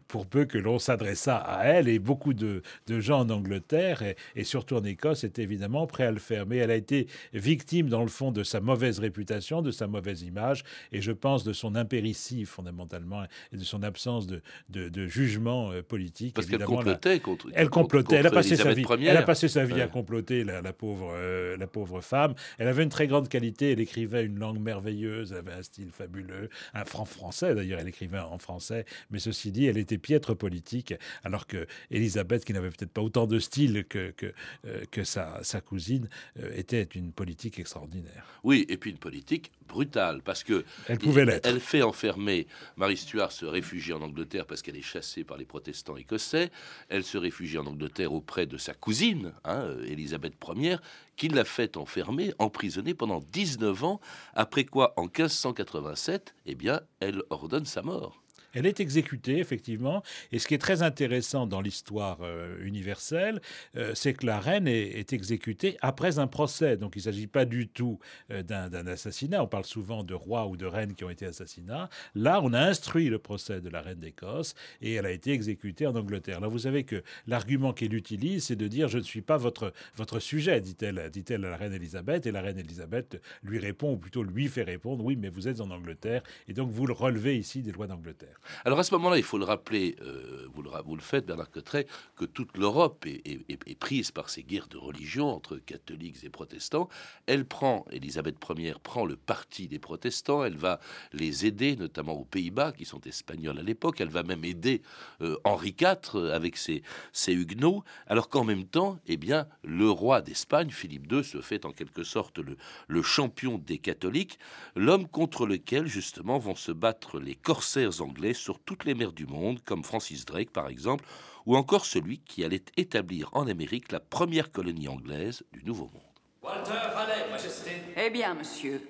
pour 0.07 0.27
peu 0.27 0.45
que 0.45 0.59
l'on 0.59 0.77
s'adressât 0.77 1.37
à 1.37 1.65
elle. 1.65 1.87
Et 1.87 1.97
beaucoup 1.97 2.33
de, 2.33 2.61
gens 2.87 3.21
en 3.21 3.29
Angleterre 3.31 4.03
et, 4.03 4.15
et, 4.35 4.43
surtout 4.43 4.75
en 4.75 4.83
Écosse 4.83 5.23
étaient 5.23 5.43
évidemment 5.43 5.87
prêts 5.87 6.05
à 6.05 6.11
le 6.11 6.19
faire. 6.19 6.45
Mais 6.45 6.57
elle 6.57 6.71
a 6.71 6.75
été 6.75 7.07
victime, 7.33 7.89
dans 7.89 8.03
le 8.03 8.07
fond, 8.07 8.31
de 8.31 8.43
sa 8.43 8.61
mauvaise 8.61 8.99
réputation, 8.99 9.63
de 9.63 9.71
sa 9.71 9.87
mauvaise 9.87 10.21
image 10.21 10.63
et 10.91 11.01
je 11.01 11.11
pense 11.11 11.43
de 11.43 11.53
son 11.53 11.75
impéritie 11.75 12.45
fondamentalement 12.45 13.23
et 13.51 13.57
de 13.57 13.63
son 13.63 13.83
absence 13.83 14.27
de, 14.27 14.41
de, 14.69 15.07
jugement 15.07 15.71
euh, 15.71 15.81
politique. 15.81 16.35
Parce 16.35 16.47
qu'elle 16.47 16.63
complotait 16.63 17.19
contre. 17.19 17.47
Elle 17.53 17.69
complotait. 17.69 18.15
elle 18.15 18.27
a 18.27 18.31
passé 18.31 18.55
sa 18.55 18.73
vie. 18.73 18.85
Elle 19.01 19.17
a 19.17 19.23
passé 19.23 19.47
sa 19.47 19.65
vie 19.65 19.81
à 19.81 19.87
comploter 19.87 20.43
la, 20.43 20.61
la 20.61 20.73
pauvre, 20.73 21.13
euh, 21.15 21.57
la 21.57 21.67
pauvre 21.67 22.01
femme. 22.01 22.33
Elle 22.57 22.67
avait 22.67 22.83
une 22.83 22.89
très 22.89 23.07
grande 23.07 23.29
qualité. 23.29 23.71
Elle 23.71 23.79
écrivait 23.79 24.23
une 24.23 24.39
langue 24.39 24.59
merveilleuse. 24.59 25.31
Elle 25.31 25.39
avait 25.39 25.53
un 25.53 25.63
style 25.63 25.91
fabuleux, 25.91 26.49
un 26.73 26.85
franc 26.85 27.05
français 27.05 27.53
d'ailleurs. 27.55 27.79
Elle 27.79 27.87
écrivait 27.87 28.19
en 28.19 28.37
français. 28.37 28.85
Mais 29.11 29.19
ceci 29.19 29.51
dit, 29.51 29.65
elle 29.65 29.77
était 29.77 29.97
piètre 29.97 30.35
politique, 30.35 30.93
alors 31.23 31.47
que 31.47 31.67
Elisabeth, 31.91 32.45
qui 32.45 32.53
n'avait 32.53 32.69
peut-être 32.69 32.91
pas 32.91 33.01
autant 33.01 33.27
de 33.27 33.39
style 33.39 33.85
que 33.85 34.11
que, 34.11 34.33
euh, 34.67 34.83
que 34.91 35.03
sa, 35.03 35.43
sa 35.43 35.61
cousine, 35.61 36.09
était 36.55 36.83
une 36.95 37.11
politique 37.11 37.59
extraordinaire. 37.59 38.39
Oui, 38.43 38.65
et 38.69 38.77
puis 38.77 38.91
une 38.91 38.97
politique 38.97 39.51
brutale, 39.67 40.21
parce 40.23 40.43
que 40.43 40.54
elle 40.87 40.99
pouvait 40.99 41.25
l'être. 41.25 41.47
Elle 41.47 41.59
fait 41.59 41.81
enfermer 41.81 42.47
Marie 42.77 42.97
Stuart 42.97 43.31
se 43.31 43.45
réfugie 43.45 43.93
en 43.93 44.01
Angleterre 44.01 44.45
parce 44.45 44.61
qu'elle 44.61 44.77
est 44.77 44.81
chassée 44.81 45.23
par 45.23 45.37
les 45.37 45.45
protestants 45.45 45.97
écossais. 45.97 46.51
Elle 46.89 47.03
se 47.03 47.17
réfugie 47.17 47.57
en 47.57 47.65
Angleterre 47.65 48.13
auprès 48.13 48.45
de 48.45 48.57
sa 48.57 48.73
cousine, 48.73 49.33
hein, 49.43 49.75
Élisabeth 49.85 50.33
Ier, 50.55 50.77
qui 51.15 51.27
l'a 51.27 51.45
fait 51.45 51.77
enfermer, 51.77 52.33
emprisonnée 52.39 52.93
pendant 52.93 53.21
19 53.31 53.83
ans. 53.83 54.01
Après 54.33 54.65
quoi, 54.65 54.93
en 54.97 55.03
1587, 55.03 56.35
eh 56.45 56.55
bien, 56.55 56.81
elle 56.99 57.23
ordonne 57.29 57.65
sa 57.65 57.81
mort. 57.81 58.24
Elle 58.55 58.65
est 58.65 58.79
exécutée, 58.79 59.37
effectivement. 59.37 60.01
Et 60.31 60.39
ce 60.39 60.47
qui 60.47 60.53
est 60.53 60.59
très 60.59 60.81
intéressant 60.81 61.45
dans 61.45 61.61
l'histoire 61.61 62.19
euh, 62.21 62.57
universelle, 62.63 63.41
euh, 63.75 63.91
c'est 63.93 64.13
que 64.13 64.25
la 64.25 64.39
reine 64.39 64.67
est, 64.67 65.13
exécutée 65.13 65.77
après 65.81 66.19
un 66.19 66.27
procès. 66.27 66.77
Donc 66.77 66.93
il 66.95 66.99
ne 66.99 67.03
s'agit 67.03 67.27
pas 67.27 67.45
du 67.45 67.67
tout 67.67 67.99
euh, 68.31 68.41
d'un 68.41 68.87
assassinat. 68.87 69.43
On 69.43 69.47
parle 69.47 69.65
souvent 69.65 70.03
de 70.03 70.13
rois 70.13 70.47
ou 70.47 70.57
de 70.57 70.65
reines 70.65 70.95
qui 70.95 71.03
ont 71.03 71.09
été 71.09 71.25
assassinés. 71.25 71.85
Là, 72.15 72.41
on 72.43 72.53
a 72.53 72.59
instruit 72.59 73.09
le 73.09 73.19
procès 73.19 73.61
de 73.61 73.69
la 73.69 73.81
reine 73.81 73.99
d'Écosse 73.99 74.55
et 74.81 74.93
elle 74.93 75.05
a 75.05 75.11
été 75.11 75.31
exécutée 75.31 75.85
en 75.85 75.95
Angleterre. 75.95 76.39
Là, 76.39 76.47
vous 76.47 76.59
savez 76.59 76.83
que 76.83 77.03
l'argument 77.27 77.73
qu'elle 77.73 77.93
utilise, 77.93 78.45
c'est 78.45 78.55
de 78.55 78.67
dire 78.67 78.87
je 78.87 78.97
ne 78.97 79.03
suis 79.03 79.21
pas 79.21 79.37
votre, 79.37 79.73
votre 79.95 80.19
sujet, 80.19 80.61
dit-elle 80.61 81.09
dit 81.11 81.25
à 81.33 81.37
la 81.37 81.57
reine 81.57 81.73
Elisabeth. 81.73 82.25
Et 82.25 82.31
la 82.31 82.41
reine 82.41 82.59
Elisabeth 82.59 83.21
lui 83.43 83.59
répond, 83.59 83.93
ou 83.93 83.97
plutôt 83.97 84.23
lui 84.23 84.47
fait 84.47 84.63
répondre 84.63 85.03
oui, 85.03 85.15
mais 85.15 85.29
vous 85.29 85.47
êtes 85.47 85.59
en 85.61 85.69
Angleterre 85.71 86.23
et 86.47 86.53
donc 86.53 86.71
vous 86.71 86.87
le 86.87 86.93
relevez 86.93 87.37
ici 87.37 87.61
des 87.61 87.71
lois 87.71 87.87
d'Angleterre. 87.87 88.39
Alors 88.63 88.79
à 88.79 88.83
ce 88.83 88.93
moment-là, 88.95 89.17
il 89.17 89.23
faut 89.23 89.37
le 89.37 89.45
rappeler, 89.45 89.95
euh, 90.01 90.47
vous, 90.53 90.61
le, 90.61 91.01
faites, 91.01 91.25
Bernard 91.25 91.49
Cotteret, 91.49 91.87
que 92.15 92.25
toute 92.25 92.57
l'Europe 92.57 93.05
est, 93.05 93.79
prise 93.79 94.11
par 94.11 94.29
ces 94.29 94.43
guerres 94.43 94.67
de 94.67 94.77
religion 94.77 95.29
entre 95.29 95.57
catholiques 95.57 96.23
et 96.23 96.29
protestants. 96.29 96.89
Elle 97.25 97.45
prend, 97.45 97.85
Élisabeth 97.91 98.37
Ier 98.57 98.75
prend 98.81 99.05
le 99.05 99.15
parti 99.15 99.67
des 99.67 99.79
protestants, 99.79 100.43
elle 100.43 100.57
va 100.57 100.79
les 101.13 101.45
aider, 101.45 101.75
notamment 101.75 102.13
aux 102.13 102.25
Pays-Bas, 102.25 102.71
qui 102.71 102.85
sont 102.85 103.01
espagnols 103.01 103.59
à 103.59 103.63
l'époque, 103.63 103.99
elle 104.01 104.09
va 104.09 104.23
même 104.23 104.45
aider 104.45 104.81
euh, 105.21 105.37
Henri 105.43 105.75
IV 105.79 106.15
euh, 106.15 106.35
avec 106.35 106.57
ses, 106.57 106.83
huguenots, 107.27 107.83
alors 108.07 108.29
qu'en 108.29 108.43
même 108.43 108.65
temps, 108.65 108.99
eh 109.07 109.17
bien, 109.17 109.47
le 109.63 109.89
roi 109.89 110.21
d'Espagne, 110.21 110.69
Philippe 110.69 111.11
II, 111.11 111.23
se 111.23 111.41
fait 111.41 111.65
en 111.65 111.71
quelque 111.71 112.03
sorte 112.03 112.39
le 112.87 113.01
champion 113.01 113.57
des 113.57 113.77
catholiques, 113.77 114.39
l'homme 114.75 115.07
contre 115.07 115.45
lequel 115.45 115.87
justement 115.87 116.37
vont 116.37 116.55
se 116.55 116.71
battre 116.71 117.19
les 117.19 117.35
corsaires 117.35 118.01
anglais 118.01 118.33
sur 118.35 118.59
toutes 118.59 118.85
les 118.85 118.93
mers 118.93 119.13
du 119.13 119.25
monde, 119.25 119.61
comme 119.63 119.83
Francis 119.83 120.25
Drake 120.25 120.51
par 120.51 120.67
exemple, 120.67 121.03
ou 121.45 121.55
encore 121.55 121.85
celui 121.85 122.19
qui 122.19 122.43
allait 122.43 122.63
établir 122.77 123.29
en 123.33 123.47
Amérique 123.47 123.91
la 123.91 123.99
première 123.99 124.51
colonie 124.51 124.87
anglaise 124.87 125.43
du 125.51 125.63
Nouveau 125.63 125.89
Monde. 125.93 126.01
Walter 126.43 126.73
Raleigh, 126.73 127.31
Majesté. 127.31 127.71
Eh 127.97 128.09
bien, 128.09 128.33
monsieur, 128.33 128.81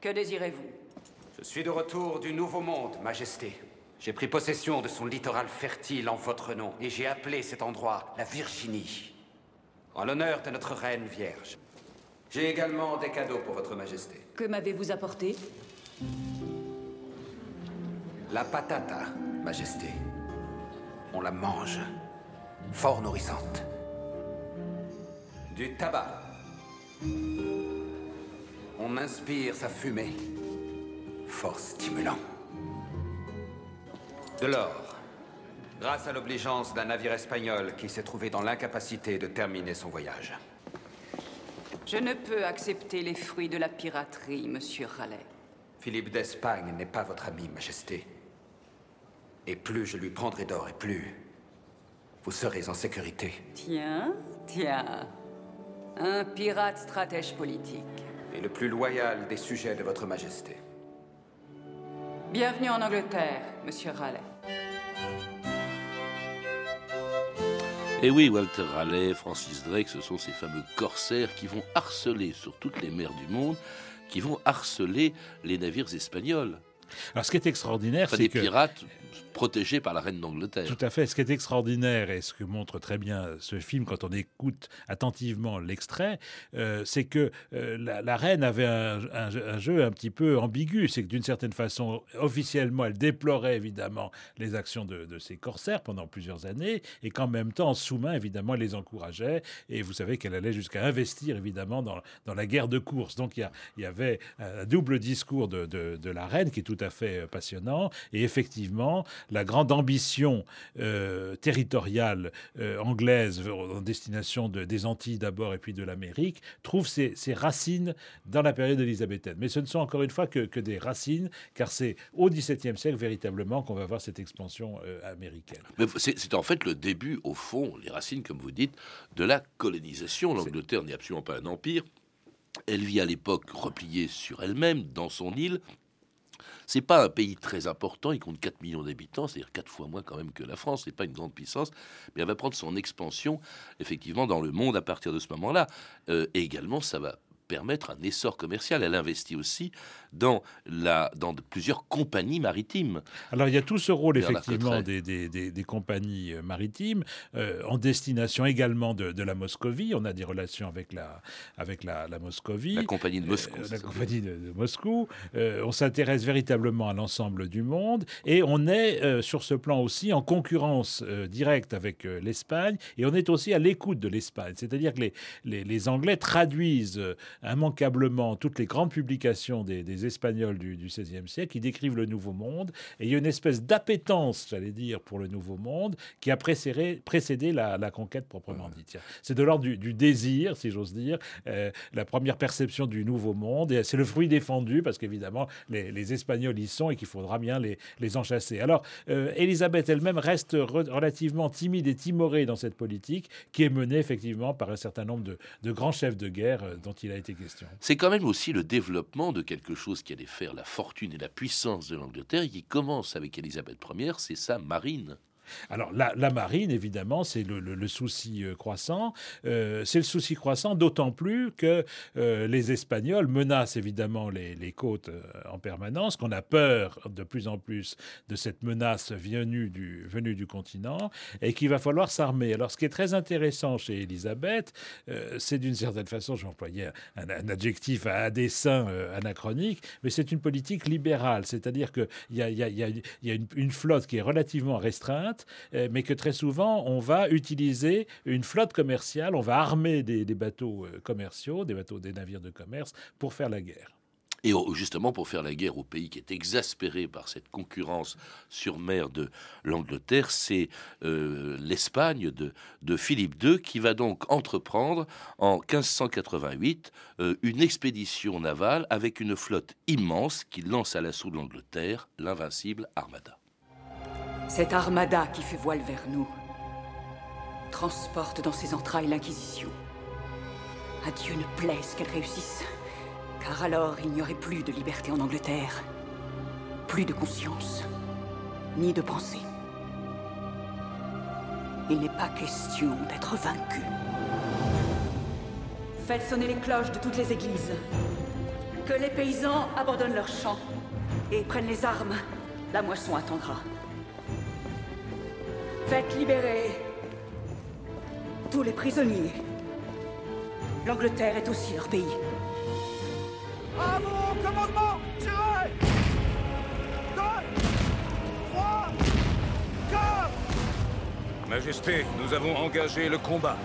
que 0.00 0.08
désirez-vous? 0.08 0.70
Je 1.38 1.44
suis 1.44 1.62
de 1.62 1.70
retour 1.70 2.20
du 2.20 2.32
Nouveau 2.32 2.60
Monde, 2.60 2.96
Majesté. 3.02 3.58
J'ai 4.00 4.12
pris 4.12 4.28
possession 4.28 4.82
de 4.82 4.88
son 4.88 5.06
littoral 5.06 5.48
fertile 5.48 6.08
en 6.08 6.16
votre 6.16 6.54
nom, 6.54 6.74
et 6.80 6.90
j'ai 6.90 7.06
appelé 7.06 7.42
cet 7.42 7.62
endroit 7.62 8.14
la 8.18 8.24
Virginie, 8.24 9.14
en 9.94 10.04
l'honneur 10.04 10.42
de 10.42 10.50
notre 10.50 10.74
reine 10.74 11.06
vierge. 11.06 11.58
J'ai 12.30 12.50
également 12.50 12.96
des 12.98 13.10
cadeaux 13.10 13.38
pour 13.38 13.54
votre 13.54 13.74
Majesté. 13.74 14.20
Que 14.34 14.44
m'avez-vous 14.44 14.90
apporté? 14.90 15.36
La 18.32 18.44
patata, 18.44 19.06
Majesté. 19.42 19.92
On 21.12 21.20
la 21.20 21.30
mange. 21.30 21.80
Fort 22.72 23.02
nourrissante. 23.02 23.62
Du 25.54 25.74
tabac. 25.76 26.20
On 28.80 28.96
inspire 28.96 29.54
sa 29.54 29.68
fumée. 29.68 30.16
Fort 31.28 31.58
stimulant. 31.58 32.18
De 34.40 34.46
l'or. 34.46 34.96
Grâce 35.80 36.08
à 36.08 36.12
l'obligeance 36.12 36.72
d'un 36.72 36.86
navire 36.86 37.12
espagnol 37.12 37.74
qui 37.76 37.88
s'est 37.88 38.02
trouvé 38.02 38.30
dans 38.30 38.42
l'incapacité 38.42 39.18
de 39.18 39.26
terminer 39.26 39.74
son 39.74 39.90
voyage. 39.90 40.32
Je 41.86 41.98
ne 41.98 42.14
peux 42.14 42.44
accepter 42.44 43.02
les 43.02 43.14
fruits 43.14 43.50
de 43.50 43.58
la 43.58 43.68
piraterie, 43.68 44.48
monsieur 44.48 44.86
Raleigh. 44.86 45.26
Philippe 45.80 46.10
d'Espagne 46.10 46.74
n'est 46.78 46.86
pas 46.86 47.02
votre 47.02 47.28
ami, 47.28 47.48
Majesté. 47.48 48.06
Et 49.46 49.56
plus 49.56 49.84
je 49.84 49.98
lui 49.98 50.10
prendrai 50.10 50.44
d'or, 50.44 50.68
et 50.68 50.72
plus 50.72 51.14
vous 52.24 52.30
serez 52.30 52.70
en 52.70 52.74
sécurité. 52.74 53.34
Tiens, 53.52 54.14
tiens. 54.46 55.06
Un 55.98 56.24
pirate 56.24 56.78
stratège 56.78 57.34
politique. 57.34 57.84
Et 58.34 58.40
le 58.40 58.48
plus 58.48 58.68
loyal 58.68 59.28
des 59.28 59.36
sujets 59.36 59.74
de 59.74 59.82
votre 59.82 60.06
majesté. 60.06 60.56
Bienvenue 62.32 62.70
en 62.70 62.80
Angleterre, 62.80 63.42
monsieur 63.66 63.90
Raleigh. 63.90 64.22
Et 68.02 68.10
oui, 68.10 68.30
Walter 68.30 68.62
Raleigh, 68.62 69.14
Francis 69.14 69.62
Drake, 69.64 69.88
ce 69.88 70.00
sont 70.00 70.16
ces 70.16 70.32
fameux 70.32 70.62
corsaires 70.76 71.34
qui 71.34 71.46
vont 71.46 71.62
harceler 71.74 72.32
sur 72.32 72.58
toutes 72.58 72.80
les 72.80 72.90
mers 72.90 73.12
du 73.12 73.26
monde, 73.32 73.56
qui 74.08 74.20
vont 74.20 74.40
harceler 74.46 75.12
les 75.44 75.58
navires 75.58 75.94
espagnols. 75.94 76.58
Alors, 77.14 77.24
ce 77.24 77.30
qui 77.30 77.36
est 77.36 77.46
extraordinaire, 77.46 78.10
c'est 78.10 78.28
que... 78.28 78.38
des 78.38 78.40
pirates 78.40 78.84
protégés 79.34 79.80
par 79.80 79.92
la 79.92 80.00
reine 80.00 80.20
d'Angleterre. 80.20 80.64
Tout 80.64 80.82
à 80.82 80.88
fait. 80.88 81.04
Ce 81.06 81.14
qui 81.14 81.20
est 81.20 81.28
extraordinaire 81.28 82.10
et 82.10 82.22
ce 82.22 82.32
que 82.32 82.44
montre 82.44 82.78
très 82.78 82.96
bien 82.96 83.28
ce 83.40 83.58
film 83.58 83.84
quand 83.84 84.04
on 84.04 84.08
écoute 84.10 84.70
attentivement 84.88 85.58
l'extrait, 85.58 86.18
euh, 86.54 86.84
c'est 86.86 87.04
que 87.04 87.30
euh, 87.52 87.76
la, 87.76 88.16
reine 88.16 88.42
avait 88.42 88.64
un, 88.64 89.58
jeu 89.58 89.84
un 89.84 89.90
petit 89.90 90.10
peu 90.10 90.38
ambigu. 90.38 90.88
C'est 90.88 91.02
que 91.02 91.08
d'une 91.08 91.22
certaine 91.22 91.52
façon, 91.52 92.02
officiellement, 92.18 92.86
elle 92.86 92.96
déplorait 92.96 93.56
évidemment 93.56 94.10
les 94.38 94.54
actions 94.54 94.86
de, 94.86 95.04
de 95.04 95.18
ses 95.18 95.36
corsaires 95.36 95.82
pendant 95.82 96.06
plusieurs 96.06 96.46
années 96.46 96.82
et 97.02 97.10
qu'en 97.10 97.26
même 97.26 97.52
temps, 97.52 97.70
en 97.70 97.74
sous-main, 97.74 98.14
évidemment, 98.14 98.54
elle 98.54 98.60
les 98.60 98.74
encourageait. 98.74 99.42
Et 99.68 99.82
vous 99.82 99.92
savez 99.92 100.16
qu'elle 100.16 100.34
allait 100.34 100.52
jusqu'à 100.52 100.84
investir 100.84 101.36
évidemment 101.36 101.82
dans, 101.82 102.00
dans, 102.24 102.34
la 102.34 102.46
guerre 102.46 102.68
de 102.68 102.78
course. 102.78 103.16
Donc 103.16 103.36
il 103.36 103.50
y, 103.78 103.84
avait 103.84 104.20
un 104.38 104.64
double 104.64 105.00
discours 105.00 105.48
de, 105.48 105.66
de, 105.66 105.96
de 106.00 106.10
la 106.10 106.26
reine 106.26 106.52
qui 106.52 106.60
est 106.60 106.70
tout 106.74 106.84
à 106.84 106.90
fait 106.90 107.20
euh, 107.20 107.26
passionnant. 107.26 107.90
Et 108.12 108.22
effectivement, 108.22 109.04
la 109.30 109.44
grande 109.44 109.72
ambition 109.72 110.44
euh, 110.78 111.36
territoriale 111.36 112.32
euh, 112.58 112.78
anglaise 112.78 113.42
en 113.48 113.80
destination 113.80 114.48
des 114.48 114.86
Antilles 114.86 115.18
d'abord 115.18 115.54
et 115.54 115.58
puis 115.58 115.72
de 115.72 115.82
l'Amérique 115.82 116.42
trouve 116.62 116.86
ses, 116.86 117.14
racines 117.34 117.94
dans 118.26 118.42
la 118.42 118.52
période 118.52 118.80
élisabéthaine. 118.80 119.36
Mais 119.38 119.48
ce 119.48 119.60
ne 119.60 119.66
sont 119.66 119.78
encore 119.78 120.02
une 120.02 120.10
fois 120.10 120.26
que, 120.26 120.60
des 120.60 120.78
racines, 120.78 121.30
car 121.54 121.70
c'est 121.70 121.96
au 122.12 122.30
XVIIe 122.30 122.76
siècle 122.76 122.96
véritablement 122.96 123.62
qu'on 123.62 123.74
va 123.74 123.86
voir 123.86 124.00
cette 124.00 124.18
expansion 124.18 124.78
américaine. 125.04 125.62
c'est 125.96 126.34
en 126.34 126.42
fait 126.42 126.64
le 126.64 126.74
début, 126.74 127.20
au 127.24 127.34
fond, 127.34 127.74
les 127.82 127.90
racines, 127.90 128.22
comme 128.22 128.38
vous 128.38 128.50
dites, 128.50 128.76
de 129.16 129.24
la 129.24 129.42
colonisation. 129.58 130.34
L'Angleterre 130.34 130.82
n'est 130.82 130.92
absolument 130.92 131.22
pas 131.22 131.38
un 131.38 131.46
empire. 131.46 131.82
Elle 132.66 132.84
vit 132.84 133.00
à 133.00 133.04
l'époque 133.04 133.50
repliée 133.50 134.08
sur 134.08 134.42
elle-même, 134.42 134.84
dans 134.94 135.08
son 135.08 135.32
île, 135.34 135.60
c'est 136.66 136.80
pas 136.80 137.04
un 137.04 137.08
pays 137.08 137.36
très 137.36 137.66
important, 137.66 138.12
il 138.12 138.20
compte 138.20 138.40
4 138.40 138.62
millions 138.62 138.82
d'habitants, 138.82 139.28
c'est-à-dire 139.28 139.52
4 139.52 139.68
fois 139.68 139.86
moins 139.88 140.02
quand 140.02 140.16
même 140.16 140.32
que 140.32 140.44
la 140.44 140.56
France, 140.56 140.82
c'est 140.84 140.92
pas 140.92 141.04
une 141.04 141.12
grande 141.12 141.34
puissance, 141.34 141.70
mais 142.14 142.22
elle 142.22 142.28
va 142.28 142.34
prendre 142.34 142.54
son 142.54 142.76
expansion 142.76 143.40
effectivement 143.80 144.26
dans 144.26 144.40
le 144.40 144.52
monde 144.52 144.76
à 144.76 144.82
partir 144.82 145.12
de 145.12 145.18
ce 145.18 145.28
moment-là. 145.30 145.66
Euh, 146.08 146.26
et 146.34 146.40
également, 146.40 146.80
ça 146.80 146.98
va 146.98 147.18
permettre 147.46 147.90
un 147.90 148.02
essor 148.02 148.36
commercial. 148.36 148.82
Elle 148.82 148.94
investit 148.94 149.36
aussi 149.36 149.72
dans, 150.14 150.42
la, 150.66 151.10
dans 151.16 151.34
plusieurs 151.34 151.86
compagnies 151.88 152.40
maritimes. 152.40 153.02
Alors 153.32 153.48
il 153.48 153.54
y 153.54 153.58
a 153.58 153.62
tout 153.62 153.78
ce 153.78 153.92
rôle 153.92 154.18
effectivement 154.18 154.80
des, 154.80 155.02
des, 155.02 155.28
des, 155.28 155.64
compagnies 155.64 156.32
euh, 156.32 156.42
maritimes, 156.42 157.04
euh, 157.34 157.62
en 157.68 157.78
destination 157.78 158.46
également 158.46 158.94
de, 158.94 159.12
de, 159.12 159.22
la 159.22 159.34
Moscovie. 159.34 159.92
On 159.94 160.04
a 160.04 160.12
des 160.12 160.24
relations 160.24 160.68
avec 160.68 160.92
la, 160.92 161.20
avec 161.56 161.84
la, 161.84 162.06
la 162.08 162.18
Moscovie. 162.18 162.76
La 162.76 162.84
compagnie 162.84 163.20
de 163.20 163.26
Moscou. 163.26 163.58
Euh, 163.60 163.66
la 163.70 163.78
compagnie 163.78 164.20
de, 164.20 164.52
Moscou. 164.54 165.08
on 165.34 165.72
s'intéresse 165.72 166.24
véritablement 166.24 166.88
à 166.88 166.94
l'ensemble 166.94 167.48
du 167.48 167.62
monde 167.62 168.04
et 168.24 168.42
on 168.42 168.66
est 168.66 169.22
sur 169.22 169.42
ce 169.42 169.54
plan 169.54 169.80
aussi 169.80 170.12
en 170.12 170.22
concurrence 170.22 171.02
directe 171.28 171.74
avec 171.74 172.04
l'Espagne 172.04 172.76
et 172.98 173.06
on 173.06 173.14
est 173.14 173.28
aussi 173.28 173.52
à 173.52 173.58
l'écoute 173.58 173.98
de 173.98 174.08
l'Espagne. 174.08 174.54
C'est-à-dire 174.56 174.94
que 174.94 175.00
les, 175.00 175.12
les, 175.44 175.64
les, 175.64 175.88
Anglais 175.88 176.16
traduisent 176.16 177.02
immanquablement 177.42 178.36
toutes 178.36 178.58
les 178.58 178.66
grandes 178.66 178.90
publications 178.90 179.64
des, 179.64 180.06
Espagnols 180.06 180.58
du, 180.58 180.76
XVIe 180.76 181.26
siècle 181.28 181.52
qui 181.52 181.60
décrivent 181.60 181.96
le 181.96 182.06
Nouveau 182.06 182.32
Monde. 182.32 182.72
Et 183.00 183.04
il 183.04 183.10
y 183.10 183.14
a 183.14 183.18
une 183.18 183.26
espèce 183.26 183.62
d'appétence, 183.62 184.46
j'allais 184.50 184.72
dire, 184.72 185.00
pour 185.00 185.18
le 185.18 185.28
Nouveau 185.28 185.56
Monde 185.56 185.96
qui 186.20 186.30
a 186.30 186.36
précédé, 186.36 187.00
précédé 187.04 187.52
la, 187.52 187.78
conquête 187.90 188.26
proprement 188.28 188.68
dite. 188.70 188.98
C'est 189.22 189.34
de 189.34 189.42
l'ordre 189.42 189.64
du, 189.64 189.94
désir, 189.94 190.56
si 190.56 190.70
j'ose 190.70 190.94
dire, 190.94 191.18
euh, 191.46 191.70
la 191.92 192.04
première 192.04 192.36
perception 192.36 192.86
du 192.86 193.04
Nouveau 193.04 193.34
Monde. 193.34 193.72
Et 193.72 193.84
c'est 193.84 193.96
le 193.96 194.04
fruit 194.04 194.28
défendu 194.28 194.82
parce 194.82 194.98
qu'évidemment, 194.98 195.48
les, 195.68 196.04
Espagnols 196.12 196.58
y 196.58 196.66
sont 196.66 196.90
et 196.90 196.96
qu'il 196.96 197.08
faudra 197.08 197.38
bien 197.38 197.58
les, 197.58 197.78
les 197.98 198.16
enchasser. 198.16 198.60
Alors, 198.60 198.82
euh, 199.08 199.32
Elisabeth 199.36 199.88
elle-même 199.88 200.18
reste 200.18 200.54
relativement 200.54 201.48
timide 201.48 201.86
et 201.86 201.94
timorée 201.94 202.46
dans 202.46 202.56
cette 202.56 202.74
politique 202.74 203.30
qui 203.52 203.62
est 203.62 203.70
menée 203.70 203.98
effectivement 203.98 204.54
par 204.54 204.70
un 204.70 204.76
certain 204.76 205.04
nombre 205.04 205.24
de, 205.24 205.38
de 205.62 205.72
grands 205.72 205.92
chefs 205.92 206.16
de 206.16 206.28
guerre 206.28 206.62
euh, 206.64 206.76
dont 206.76 206.92
il 206.92 207.12
a 207.12 207.16
été 207.16 207.23
C'est 207.80 207.96
quand 207.96 208.10
même 208.10 208.24
aussi 208.24 208.52
le 208.52 208.64
développement 208.64 209.32
de 209.32 209.42
quelque 209.42 209.74
chose 209.74 210.02
qui 210.02 210.12
allait 210.12 210.26
faire 210.26 210.54
la 210.54 210.64
fortune 210.64 211.12
et 211.12 211.18
la 211.18 211.28
puissance 211.28 211.88
de 211.88 211.96
l'Angleterre 211.96 212.42
et 212.42 212.48
qui 212.48 212.62
commence 212.62 213.16
avec 213.16 213.38
Elisabeth 213.38 213.78
Ier, 213.96 214.12
c'est 214.18 214.36
sa 214.36 214.58
marine. 214.58 215.16
Alors 215.70 215.92
la, 215.92 216.30
marine, 216.30 216.70
évidemment, 216.70 217.24
c'est 217.24 217.42
le, 217.42 217.88
souci 217.88 218.44
euh, 218.44 218.54
croissant. 218.54 219.12
Euh, 219.44 219.84
c'est 219.84 219.98
le 219.98 220.04
souci 220.04 220.34
croissant, 220.34 220.74
d'autant 220.74 221.12
plus 221.12 221.52
que 221.52 221.84
euh, 222.16 222.46
les 222.46 222.72
Espagnols 222.72 223.26
menacent 223.26 223.76
évidemment 223.76 224.30
les, 224.30 224.72
côtes 224.72 225.10
en 225.50 225.58
permanence, 225.58 226.16
qu'on 226.16 226.32
a 226.32 226.42
peur 226.42 226.98
de 227.08 227.22
plus 227.22 227.48
en 227.48 227.58
plus 227.58 227.96
de 228.28 228.36
cette 228.36 228.62
menace 228.62 229.12
venue 229.12 229.70
du, 229.70 230.46
continent, 230.46 231.10
et 231.42 231.52
qu'il 231.52 231.68
va 231.68 231.78
falloir 231.78 232.10
s'armer. 232.10 232.54
Alors 232.54 232.70
ce 232.70 232.76
qui 232.76 232.84
est 232.84 232.90
très 232.90 233.14
intéressant 233.14 233.78
chez 233.78 234.02
Elisabeth, 234.02 234.72
c'est 235.38 235.58
d'une 235.58 235.74
certaine 235.74 236.06
façon, 236.06 236.36
je 236.36 236.42
vais 236.42 236.48
employer 236.48 236.88
un, 237.16 237.48
adjectif 237.48 238.06
à, 238.06 238.30
dessein 238.30 238.86
anachronique, 239.14 239.82
mais 240.02 240.10
c'est 240.10 240.32
une 240.32 240.40
politique 240.40 240.88
libérale, 240.88 241.46
c'est-à-dire 241.46 241.92
qu'il 241.92 242.08
y 242.30 242.42
a, 242.42 242.50
y 242.50 242.82
a, 242.82 243.34
une 243.56 243.70
flotte 243.70 244.06
qui 244.06 244.16
est 244.16 244.22
relativement 244.22 244.78
restreinte 244.78 245.33
euh, 245.74 245.88
mais 245.90 246.02
que 246.02 246.14
très 246.14 246.32
souvent, 246.32 246.84
on 246.86 246.98
va 246.98 247.28
utiliser 247.28 248.06
une 248.24 248.44
flotte 248.44 248.72
commerciale, 248.72 249.34
on 249.34 249.40
va 249.40 249.58
armer 249.58 250.02
des, 250.02 250.24
bateaux 250.34 250.86
euh, 250.86 251.00
commerciaux, 251.00 251.64
des 251.64 251.74
bateaux, 251.74 252.00
des 252.00 252.12
navires 252.12 252.40
de 252.40 252.50
commerce, 252.50 252.92
pour 253.18 253.34
faire 253.34 253.48
la 253.48 253.60
guerre. 253.60 253.90
Et 254.46 254.52
justement 254.74 255.10
pour 255.10 255.26
faire 255.26 255.42
la 255.42 255.54
guerre 255.54 255.78
au 255.78 255.84
pays 255.84 256.10
qui 256.10 256.18
est 256.18 256.30
exaspéré 256.30 257.08
par 257.08 257.30
cette 257.30 257.48
concurrence 257.48 258.18
sur 258.50 258.78
mer 258.78 259.08
de 259.08 259.30
l'Angleterre, 259.62 260.30
c'est 260.30 260.68
euh, 261.02 261.56
l'Espagne 261.58 262.30
de, 262.30 262.96
Philippe 262.98 263.42
II 263.42 263.58
qui 263.62 263.78
va 263.78 263.94
donc 263.94 264.30
entreprendre 264.30 265.06
en 265.38 265.54
1588 265.54 266.92
une 267.42 267.62
expédition 267.62 268.38
navale 268.38 268.86
avec 268.90 269.20
une 269.20 269.34
flotte 269.34 269.76
immense 269.86 270.44
qui 270.44 270.60
lance 270.60 270.94
à 270.94 271.00
l'assaut 271.00 271.30
de 271.30 271.36
l'Angleterre 271.36 272.10
l'invincible 272.18 272.86
Armada. 272.96 273.38
Cette 274.48 274.72
armada 274.72 275.26
qui 275.32 275.42
fait 275.42 275.56
voile 275.56 275.80
vers 275.80 276.02
nous 276.08 276.28
transporte 277.70 278.40
dans 278.40 278.52
ses 278.52 278.72
entrailles 278.72 279.08
l'Inquisition. 279.08 279.68
À 281.06 281.10
Dieu 281.10 281.34
ne 281.34 281.60
plaise 281.60 281.94
qu'elle 281.96 282.10
réussisse, 282.10 282.62
car 283.40 283.62
alors 283.64 283.96
il 284.04 284.10
n'y 284.10 284.22
aurait 284.22 284.34
plus 284.34 284.62
de 284.62 284.70
liberté 284.70 285.10
en 285.10 285.18
Angleterre, 285.18 285.82
plus 286.86 287.04
de 287.04 287.12
conscience, 287.12 287.82
ni 288.76 288.92
de 288.92 289.02
pensée. 289.02 289.40
Il 291.90 291.98
n'est 292.00 292.08
pas 292.08 292.28
question 292.28 292.90
d'être 293.08 293.36
vaincu. 293.36 293.82
Faites 296.06 296.28
sonner 296.28 296.46
les 296.46 296.56
cloches 296.56 296.92
de 296.92 296.98
toutes 296.98 297.16
les 297.16 297.32
églises. 297.32 297.72
Que 298.86 298.94
les 298.94 299.10
paysans 299.10 299.68
abandonnent 299.76 300.14
leurs 300.14 300.28
champs 300.28 300.58
et 301.32 301.42
prennent 301.42 301.66
les 301.66 301.84
armes. 301.84 302.14
La 302.72 302.82
moisson 302.82 303.16
attendra. 303.16 303.56
Faites 305.86 306.16
libérer 306.16 306.70
tous 308.50 308.62
les 308.62 308.72
prisonniers. 308.72 309.32
L'Angleterre 310.86 311.36
est 311.36 311.48
aussi 311.48 311.74
leur 311.74 311.88
pays. 311.88 312.04
À 313.78 313.98
mon 313.98 314.34
commandement, 314.42 314.98
tirez 315.18 315.70
Deux 317.14 317.22
Trois 318.50 318.88
Quatre 319.90 321.48
Majesté, 321.48 322.06
nous 322.22 322.32
avons 322.32 322.56
engagé 322.56 323.08
le 323.08 323.18
combat. 323.18 323.56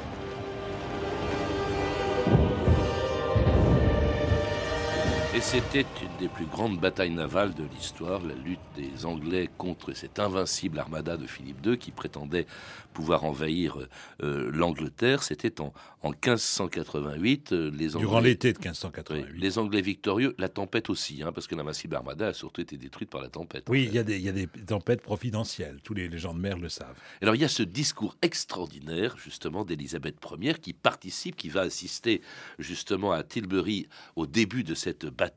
Et 5.39 5.41
c'était 5.41 5.85
une 6.01 6.17
des 6.19 6.27
plus 6.27 6.45
grandes 6.45 6.81
batailles 6.81 7.11
navales 7.11 7.53
de 7.53 7.63
l'histoire, 7.63 8.21
la 8.21 8.33
lutte 8.33 8.59
des 8.75 9.05
Anglais 9.05 9.49
contre 9.57 9.93
cette 9.93 10.19
invincible 10.19 10.77
armada 10.77 11.15
de 11.15 11.27
Philippe 11.27 11.65
II 11.65 11.77
qui 11.77 11.91
prétendait 11.91 12.45
pouvoir 12.91 13.23
envahir 13.23 13.77
euh, 14.21 14.51
l'Angleterre. 14.53 15.23
C'était 15.23 15.61
en, 15.61 15.73
en, 16.01 16.09
1588. 16.09 17.53
Euh, 17.53 17.71
les 17.73 17.95
Anglais, 17.95 18.05
Durant 18.05 18.19
l'été 18.19 18.51
de 18.51 18.57
1588. 18.57 19.27
les 19.33 19.57
Anglais 19.57 19.79
victorieux, 19.79 20.35
la 20.37 20.49
tempête 20.49 20.89
aussi, 20.89 21.23
hein, 21.23 21.31
parce 21.31 21.47
que 21.47 21.55
l'invincible 21.55 21.95
armada 21.95 22.27
a 22.27 22.33
surtout 22.33 22.59
été 22.59 22.75
détruite 22.75 23.09
par 23.09 23.21
la 23.21 23.29
tempête. 23.29 23.63
Oui, 23.69 23.85
il 23.87 23.93
y, 23.93 23.99
a 23.99 24.03
des, 24.03 24.19
y 24.19 24.27
a 24.27 24.33
des 24.33 24.47
tempêtes 24.47 25.01
providentielles. 25.01 25.79
Tous 25.85 25.93
les, 25.93 26.09
gens 26.17 26.33
de 26.33 26.39
mer 26.39 26.57
le 26.57 26.67
savent. 26.67 26.97
Alors 27.21 27.35
il 27.35 27.41
y 27.41 27.45
a 27.45 27.49
ce 27.49 27.63
discours 27.63 28.17
extraordinaire, 28.21 29.15
justement, 29.17 29.63
d'Élisabeth 29.63 30.17
Ier 30.41 30.55
qui 30.55 30.73
participe, 30.73 31.37
qui 31.37 31.47
va 31.47 31.61
assister 31.61 32.19
justement 32.57 33.13
à 33.13 33.23
Tilbury 33.23 33.87
au 34.17 34.27
début 34.27 34.65
de 34.65 34.75
cette 34.75 35.05
bataille 35.05 35.28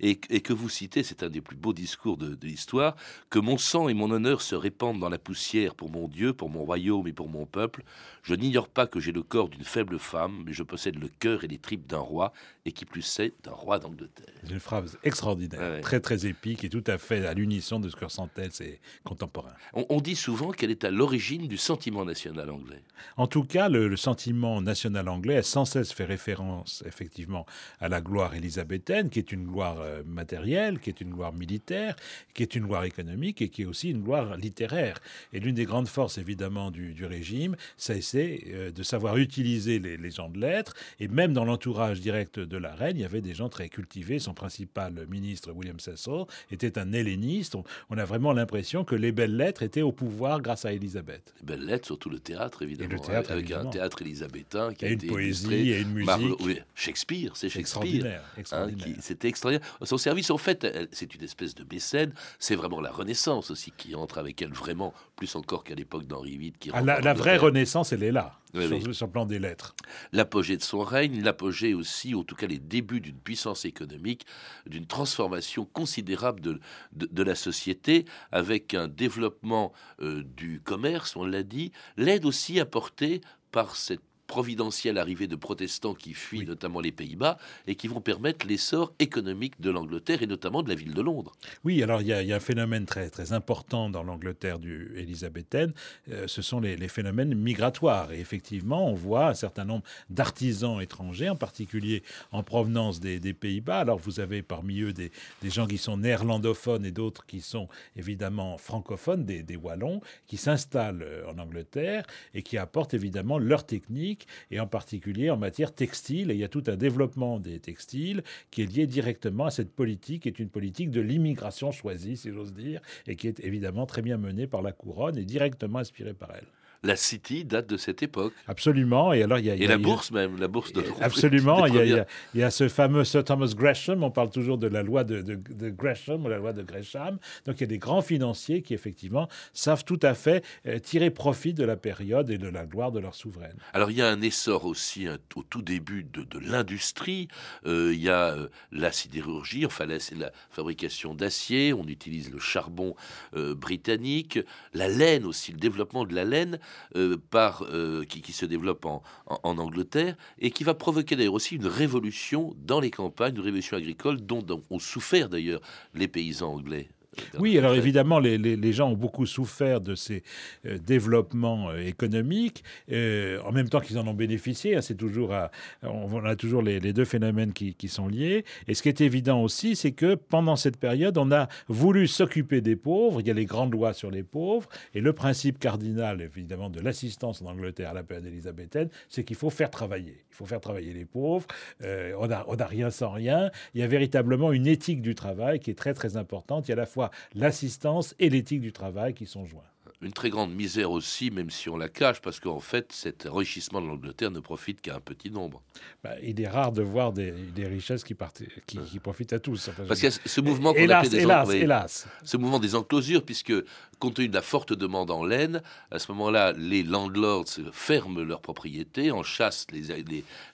et, 0.00 0.16
que 0.16 0.52
vous 0.52 0.68
citez, 0.68 1.02
c'est 1.02 1.22
un 1.22 1.28
des 1.28 1.40
plus 1.40 1.56
beaux 1.56 1.72
discours 1.72 2.16
de, 2.16 2.36
l'histoire, 2.42 2.96
que 3.30 3.38
mon 3.38 3.58
sang 3.58 3.88
et 3.88 3.94
mon 3.94 4.10
honneur 4.10 4.42
se 4.42 4.54
répandent 4.54 5.00
dans 5.00 5.08
la 5.08 5.18
poussière 5.18 5.74
pour 5.74 5.90
mon 5.90 6.08
Dieu, 6.08 6.32
pour 6.32 6.50
mon 6.50 6.64
royaume 6.64 7.06
et 7.08 7.12
pour 7.12 7.28
mon 7.28 7.46
peuple. 7.46 7.82
Je 8.22 8.34
n'ignore 8.34 8.68
pas 8.68 8.86
que 8.86 9.00
j'ai 9.00 9.12
le 9.12 9.22
corps 9.22 9.48
d'une 9.48 9.64
faible 9.64 9.98
femme, 9.98 10.44
mais 10.46 10.52
je 10.52 10.62
possède 10.62 10.98
le 10.98 11.08
cœur 11.08 11.44
et 11.44 11.48
les 11.48 11.58
tripes 11.58 11.86
d'un 11.86 11.98
roi, 11.98 12.32
et 12.64 12.72
qui 12.72 12.84
plus 12.84 13.20
est, 13.20 13.34
d'un 13.44 13.52
roi 13.52 13.78
d'Angleterre. 13.78 14.32
Une 14.48 14.60
phrase 14.60 14.98
extraordinaire, 15.04 15.80
très 15.82 16.00
très 16.00 16.26
épique 16.26 16.64
et 16.64 16.68
tout 16.68 16.84
à 16.86 16.98
fait 16.98 17.26
à 17.26 17.34
l'unisson 17.34 17.80
de 17.80 17.88
ce 17.88 17.96
que 17.96 18.04
ressentent 18.04 18.30
ses 18.50 18.80
contemporains. 19.04 19.54
On, 19.72 20.00
dit 20.00 20.16
souvent 20.16 20.50
qu'elle 20.50 20.70
est 20.70 20.84
à 20.84 20.90
l'origine 20.90 21.48
du 21.48 21.56
sentiment 21.56 22.04
national 22.04 22.50
anglais. 22.50 22.82
En 23.16 23.26
tout 23.26 23.44
cas, 23.44 23.68
le, 23.68 23.88
le, 23.88 23.96
sentiment 23.96 24.60
national 24.60 25.08
anglais 25.08 25.38
a 25.38 25.42
sans 25.42 25.64
cesse 25.64 25.92
fait 25.92 26.04
référence 26.04 26.82
effectivement 26.86 27.46
à 27.80 27.88
la 27.88 28.00
gloire 28.00 28.34
élisabéthaine, 28.34 29.08
qui 29.14 29.20
est 29.20 29.30
une 29.30 29.46
gloire 29.46 29.80
euh, 29.80 30.02
matérielle, 30.04 30.80
qui 30.80 30.90
est 30.90 31.00
une 31.00 31.10
gloire 31.10 31.32
militaire, 31.32 31.94
qui 32.34 32.42
est 32.42 32.56
une 32.56 32.66
gloire 32.66 32.82
économique 32.82 33.40
et 33.42 33.48
qui 33.48 33.62
est 33.62 33.64
aussi 33.64 33.90
une 33.90 34.02
gloire 34.02 34.36
littéraire. 34.36 34.98
Et 35.32 35.38
l'une 35.38 35.54
des 35.54 35.66
grandes 35.66 35.86
forces 35.86 36.18
évidemment 36.18 36.72
du, 36.72 37.06
régime, 37.06 37.54
c'est 37.76 38.02
euh, 38.48 38.72
de 38.72 38.82
savoir 38.82 39.16
utiliser 39.16 39.78
les, 39.78 40.10
gens 40.10 40.28
de 40.28 40.40
lettres. 40.40 40.74
Et 40.98 41.06
même 41.06 41.32
dans 41.32 41.44
l'entourage 41.44 42.00
direct 42.00 42.40
de 42.40 42.56
la 42.56 42.74
reine, 42.74 42.96
il 42.96 43.02
y 43.02 43.04
avait 43.04 43.20
des 43.20 43.34
gens 43.34 43.48
très 43.48 43.68
cultivés. 43.68 44.18
Son 44.18 44.34
principal 44.34 45.06
ministre, 45.08 45.52
William 45.52 45.78
Cecil, 45.78 46.24
était 46.50 46.76
un 46.76 46.92
helléniste. 46.92 47.54
On, 47.90 47.96
a 47.96 48.04
vraiment 48.04 48.32
l'impression 48.32 48.82
que 48.82 48.96
les 48.96 49.12
belles 49.12 49.36
lettres 49.36 49.62
étaient 49.62 49.82
au 49.82 49.92
pouvoir 49.92 50.40
grâce 50.42 50.64
à 50.64 50.72
Élisabeth. 50.72 51.32
Les 51.40 51.46
belles 51.46 51.66
lettres, 51.66 51.86
surtout 51.86 52.10
le 52.10 52.18
théâtre, 52.18 52.62
évidemment. 52.62 52.94
le 52.94 52.98
théâtre, 52.98 53.30
avec 53.30 53.52
un 53.52 53.66
théâtre 53.66 54.02
élisabétain 54.02 54.74
qui 54.74 54.84
a 54.84 54.88
et 54.88 54.94
une 54.94 55.06
poésie 55.06 55.70
et 55.70 55.80
une 55.82 55.92
musique. 55.92 56.64
Shakespeare, 56.74 57.36
c'est 57.36 57.48
Shakespeare. 57.48 58.20
Hein, 58.50 58.70
c'était 59.04 59.28
extraordinaire. 59.28 59.66
Son 59.82 59.98
service, 59.98 60.30
en 60.30 60.38
fait, 60.38 60.66
c'est 60.92 61.14
une 61.14 61.22
espèce 61.22 61.54
de 61.54 61.64
mécène. 61.70 62.12
C'est 62.38 62.54
vraiment 62.54 62.80
la 62.80 62.90
Renaissance 62.90 63.50
aussi 63.50 63.70
qui 63.76 63.94
entre 63.94 64.18
avec 64.18 64.40
elle 64.40 64.52
vraiment, 64.52 64.94
plus 65.16 65.36
encore 65.36 65.62
qu'à 65.62 65.74
l'époque 65.74 66.06
d'Henri 66.06 66.38
VIII. 66.38 66.52
Qui 66.52 66.70
ah, 66.72 66.80
la, 66.80 67.14
vraie 67.14 67.36
Renaissance, 67.36 67.92
elle 67.92 68.02
est 68.02 68.12
là, 68.12 68.40
sur, 68.52 69.06
le 69.06 69.06
plan 69.06 69.26
des 69.26 69.38
lettres. 69.38 69.74
L'apogée 70.12 70.56
de 70.56 70.62
son 70.62 70.80
règne, 70.80 71.22
l'apogée 71.22 71.74
aussi, 71.74 72.14
en 72.14 72.22
tout 72.22 72.34
cas 72.34 72.46
les 72.46 72.58
débuts 72.58 73.00
d'une 73.00 73.18
puissance 73.18 73.64
économique, 73.64 74.24
d'une 74.66 74.86
transformation 74.86 75.66
considérable 75.66 76.40
de, 76.40 76.60
de, 76.92 77.22
la 77.22 77.34
société, 77.34 78.06
avec 78.32 78.74
un 78.74 78.88
développement 78.88 79.72
euh, 80.00 80.22
du 80.24 80.60
commerce, 80.60 81.16
on 81.16 81.24
l'a 81.24 81.42
dit, 81.42 81.72
l'aide 81.96 82.24
aussi 82.24 82.58
apportée 82.58 83.20
par 83.52 83.76
cette 83.76 84.00
providentielle 84.26 84.98
arrivée 84.98 85.26
de 85.26 85.36
protestants 85.36 85.94
qui 85.94 86.14
fuient 86.14 86.46
notamment 86.46 86.80
les 86.80 86.92
Pays-Bas 86.92 87.38
et 87.66 87.74
qui 87.74 87.88
vont 87.88 88.00
permettre 88.00 88.46
l'essor 88.46 88.92
économique 88.98 89.60
de 89.60 89.70
l'Angleterre 89.70 90.22
et 90.22 90.26
notamment 90.26 90.62
de 90.62 90.68
la 90.68 90.74
ville 90.74 90.94
de 90.94 91.02
Londres. 91.02 91.32
Oui, 91.64 91.82
alors 91.82 92.00
il 92.00 92.08
y, 92.08 92.12
a, 92.32 92.36
un 92.36 92.40
phénomène 92.40 92.86
très, 92.86 93.10
très 93.10 93.32
important 93.32 93.90
dans 93.90 94.02
l'Angleterre 94.02 94.58
du 94.58 94.92
élisabéthaine, 94.96 95.72
euh, 96.10 96.26
ce 96.26 96.42
sont 96.42 96.60
les, 96.60 96.76
phénomènes 96.88 97.34
migratoires. 97.34 98.12
Et 98.12 98.20
effectivement, 98.20 98.88
on 98.88 98.94
voit 98.94 99.28
un 99.28 99.34
certain 99.34 99.64
nombre 99.64 99.84
d'artisans 100.10 100.80
étrangers, 100.80 101.28
en 101.28 101.36
particulier 101.36 102.02
en 102.32 102.42
provenance 102.42 103.00
des, 103.00 103.20
Pays-Bas. 103.34 103.80
Alors 103.80 103.98
vous 103.98 104.20
avez 104.20 104.42
parmi 104.42 104.80
eux 104.80 104.92
des, 104.92 105.10
gens 105.44 105.66
qui 105.66 105.78
sont 105.78 105.96
néerlandophones 105.96 106.84
et 106.84 106.92
d'autres 106.92 107.26
qui 107.26 107.40
sont 107.40 107.68
évidemment 107.96 108.58
francophones, 108.58 109.24
des, 109.24 109.42
des 109.42 109.56
Wallons, 109.56 110.00
qui 110.26 110.36
s'installent 110.36 111.02
euh, 111.02 111.30
en 111.30 111.38
Angleterre 111.38 112.04
et 112.34 112.42
qui 112.42 112.58
apportent 112.58 112.94
évidemment 112.94 113.38
leur 113.38 113.66
technique 113.66 114.13
et 114.50 114.60
en 114.60 114.66
particulier 114.66 115.30
en 115.30 115.36
matière 115.36 115.74
textile. 115.74 116.30
Et 116.30 116.34
il 116.34 116.40
y 116.40 116.44
a 116.44 116.48
tout 116.48 116.64
un 116.66 116.76
développement 116.76 117.38
des 117.38 117.58
textiles 117.60 118.22
qui 118.50 118.62
est 118.62 118.66
lié 118.66 118.86
directement 118.86 119.46
à 119.46 119.50
cette 119.50 119.72
politique, 119.72 120.22
qui 120.22 120.28
est 120.28 120.38
une 120.38 120.48
politique 120.48 120.90
de 120.90 121.00
l'immigration 121.00 121.72
choisie, 121.72 122.16
si 122.16 122.30
j'ose 122.30 122.52
dire, 122.52 122.80
et 123.06 123.16
qui 123.16 123.28
est 123.28 123.40
évidemment 123.40 123.86
très 123.86 124.02
bien 124.02 124.16
menée 124.16 124.46
par 124.46 124.62
la 124.62 124.72
couronne 124.72 125.18
et 125.18 125.24
directement 125.24 125.78
inspirée 125.78 126.14
par 126.14 126.30
elle 126.34 126.46
la 126.84 126.96
City 126.96 127.44
date 127.44 127.66
de 127.66 127.76
cette 127.76 128.02
époque. 128.02 128.34
Absolument. 128.46 129.12
Et 129.12 129.22
alors 129.22 129.38
il 129.38 129.46
y 129.46 129.50
a, 129.50 129.54
et 129.54 129.66
la 129.66 129.78
bourse 129.78 130.10
même, 130.10 130.38
la 130.38 130.48
bourse 130.48 130.72
de. 130.72 130.84
Absolument. 131.00 131.66
Il 131.74 132.04
y, 132.34 132.42
a, 132.42 132.50
ce 132.50 132.68
fameux 132.68 133.04
Sir 133.04 133.24
Thomas 133.24 133.52
Gresham. 133.56 134.04
On 134.04 134.10
parle 134.10 134.30
toujours 134.30 134.58
de 134.58 134.66
la 134.66 134.82
loi 134.82 135.02
de, 135.02 135.22
de, 135.22 135.70
Gresham 135.70 136.24
ou 136.24 136.28
la 136.28 136.38
loi 136.38 136.52
de 136.52 136.62
Gresham. 136.62 137.18
Donc 137.46 137.56
il 137.56 137.60
y 137.62 137.64
a 137.64 137.68
des 137.68 137.78
grands 137.78 138.02
financiers 138.02 138.62
qui 138.62 138.74
effectivement 138.74 139.28
savent 139.52 139.84
tout 139.84 139.98
à 140.02 140.14
fait 140.14 140.44
euh, 140.66 140.78
tirer 140.78 141.10
profit 141.10 141.54
de 141.54 141.64
la 141.64 141.76
période 141.76 142.30
et 142.30 142.38
de 142.38 142.48
la 142.48 142.66
gloire 142.66 142.92
de 142.92 143.00
leur 143.00 143.14
souveraine. 143.14 143.56
Alors 143.72 143.90
il 143.90 143.96
y 143.96 144.02
a 144.02 144.08
un 144.08 144.20
essor 144.20 144.66
aussi 144.66 145.08
au 145.08 145.42
tout 145.42 145.62
début 145.62 146.04
de, 146.04 146.38
l'industrie. 146.38 147.28
Euh, 147.66 147.92
il 147.94 148.02
y 148.02 148.10
a 148.10 148.34
euh, 148.34 148.48
la 148.72 148.92
sidérurgie. 148.92 149.64
Enfin 149.64 149.86
là 149.86 149.98
c'est 149.98 150.16
la 150.16 150.32
fabrication 150.50 151.14
d'acier. 151.14 151.72
On 151.72 151.86
utilise 151.86 152.30
le 152.30 152.38
charbon 152.38 152.94
britannique, 153.32 154.38
la 154.74 154.88
laine 154.88 155.24
aussi, 155.24 155.52
le 155.52 155.58
développement 155.58 156.04
de 156.04 156.14
la 156.14 156.24
laine. 156.24 156.58
Euh, 156.96 157.16
par, 157.30 157.62
euh, 157.62 158.04
qui, 158.04 158.32
se 158.32 158.46
développe 158.46 158.86
en, 158.86 159.02
Angleterre 159.42 160.16
et 160.38 160.50
qui 160.50 160.64
va 160.64 160.74
provoquer 160.74 161.16
d'ailleurs 161.16 161.34
aussi 161.34 161.56
une 161.56 161.66
révolution 161.66 162.54
dans 162.58 162.80
les 162.80 162.90
campagnes, 162.90 163.34
une 163.34 163.40
révolution 163.40 163.76
agricole 163.76 164.20
dont 164.20 164.44
ont 164.70 164.78
souffert 164.78 165.28
d'ailleurs 165.28 165.60
les 165.94 166.08
paysans 166.08 166.52
anglais. 166.52 166.88
Oui, 167.38 167.58
alors 167.58 167.74
évidemment, 167.74 168.18
les, 168.18 168.72
gens 168.72 168.90
ont 168.90 168.96
beaucoup 168.96 169.26
souffert 169.26 169.80
de 169.80 169.94
ces 169.94 170.22
euh, 170.66 170.78
développements 170.78 171.70
euh, 171.70 171.78
économiques, 171.78 172.64
euh, 172.90 173.40
en 173.42 173.52
même 173.52 173.68
temps 173.68 173.80
qu'ils 173.80 173.98
en 173.98 174.06
ont 174.06 174.14
bénéficié. 174.14 174.76
Hein, 174.76 174.80
c'est 174.80 174.96
toujours, 174.96 175.34
on 175.82 176.24
a 176.24 176.36
toujours 176.36 176.62
les, 176.62 176.80
deux 176.80 177.04
phénomènes 177.04 177.52
qui, 177.52 177.88
sont 177.88 178.08
liés. 178.08 178.44
Et 178.66 178.74
ce 178.74 178.82
qui 178.82 178.88
est 178.88 179.00
évident 179.00 179.42
aussi, 179.42 179.76
c'est 179.76 179.92
que 179.92 180.14
pendant 180.14 180.56
cette 180.56 180.78
période, 180.78 181.18
on 181.18 181.30
a 181.32 181.48
voulu 181.68 182.06
s'occuper 182.08 182.60
des 182.60 182.76
pauvres. 182.76 183.20
Il 183.20 183.26
y 183.26 183.30
a 183.30 183.34
les 183.34 183.44
grandes 183.44 183.72
lois 183.72 183.92
sur 183.92 184.10
les 184.10 184.22
pauvres, 184.22 184.68
et 184.94 185.00
le 185.00 185.12
principe 185.12 185.58
cardinal, 185.58 186.20
évidemment, 186.22 186.70
de 186.70 186.80
l'assistance 186.80 187.42
en 187.42 187.46
Angleterre 187.46 187.90
à 187.90 187.94
la 187.94 188.02
période 188.02 188.26
élisabéthaine, 188.26 188.88
c'est 189.08 189.24
qu'il 189.24 189.36
faut 189.36 189.50
faire 189.50 189.70
travailler. 189.70 190.24
Il 190.30 190.34
faut 190.34 190.46
faire 190.46 190.60
travailler 190.60 190.92
les 190.92 191.04
pauvres. 191.04 191.46
on 191.82 192.26
n'a 192.26 192.44
on 192.48 192.56
a 192.56 192.66
rien 192.66 192.90
sans 192.90 193.10
rien. 193.10 193.50
Il 193.74 193.80
y 193.80 193.84
a 193.84 193.86
véritablement 193.86 194.52
une 194.52 194.66
éthique 194.66 195.02
du 195.02 195.14
travail 195.14 195.60
qui 195.60 195.70
est 195.70 195.74
très 195.74 195.94
très 195.94 196.16
importante. 196.16 196.66
Il 196.68 196.70
y 196.70 196.72
a 196.72 196.76
à 196.76 196.80
la 196.80 196.86
fois 196.86 197.03
l'assistance 197.34 198.14
et 198.18 198.30
l'éthique 198.30 198.60
du 198.60 198.72
travail 198.72 199.14
qui 199.14 199.26
sont 199.26 199.44
joints 199.44 199.62
une 200.04 200.12
très 200.12 200.30
grande 200.30 200.54
misère 200.54 200.90
aussi, 200.90 201.30
même 201.30 201.50
si 201.50 201.68
on 201.68 201.76
la 201.76 201.88
cache, 201.88 202.20
parce 202.20 202.38
qu'en 202.38 202.60
fait, 202.60 202.92
cet 202.92 203.26
enrichissement 203.26 203.80
de 203.80 203.86
l'Angleterre 203.86 204.30
ne 204.30 204.40
profite 204.40 204.80
qu'à 204.80 204.96
un 204.96 205.00
petit 205.00 205.30
nombre. 205.30 205.62
Bah, 206.02 206.12
il 206.22 206.40
est 206.40 206.48
rare 206.48 206.72
de 206.72 206.82
voir 206.82 207.12
des, 207.12 207.32
richesses 207.56 208.04
qui, 208.04 208.14
partent, 208.14 208.42
qui, 208.66 208.98
profitent 208.98 209.32
à 209.32 209.38
tous. 209.38 209.70
parce 209.88 210.00
qu'il 210.00 210.10
y 210.10 210.12
a 210.12 210.18
ce 210.24 210.40
mouvement 210.40 210.74
hélas, 210.74 211.08
des 211.08 211.20
hélas, 211.20 211.50
hélas. 211.50 212.08
Ce 212.22 212.36
mouvement 212.36 212.58
des 212.58 212.74
enclosures, 212.74 213.24
puisque 213.24 213.52
compte 213.98 214.14
tenu 214.14 214.28
de 214.28 214.34
la 214.34 214.42
forte 214.42 214.72
demande 214.72 215.10
en 215.10 215.24
laine, 215.24 215.62
à 215.90 215.98
ce 215.98 216.12
moment-là, 216.12 216.52
les 216.52 216.82
landlords 216.82 217.46
ferment 217.72 218.20
leurs 218.20 218.40
propriétés, 218.40 219.10
en 219.10 219.22
chassent 219.22 219.66
les, 219.72 220.02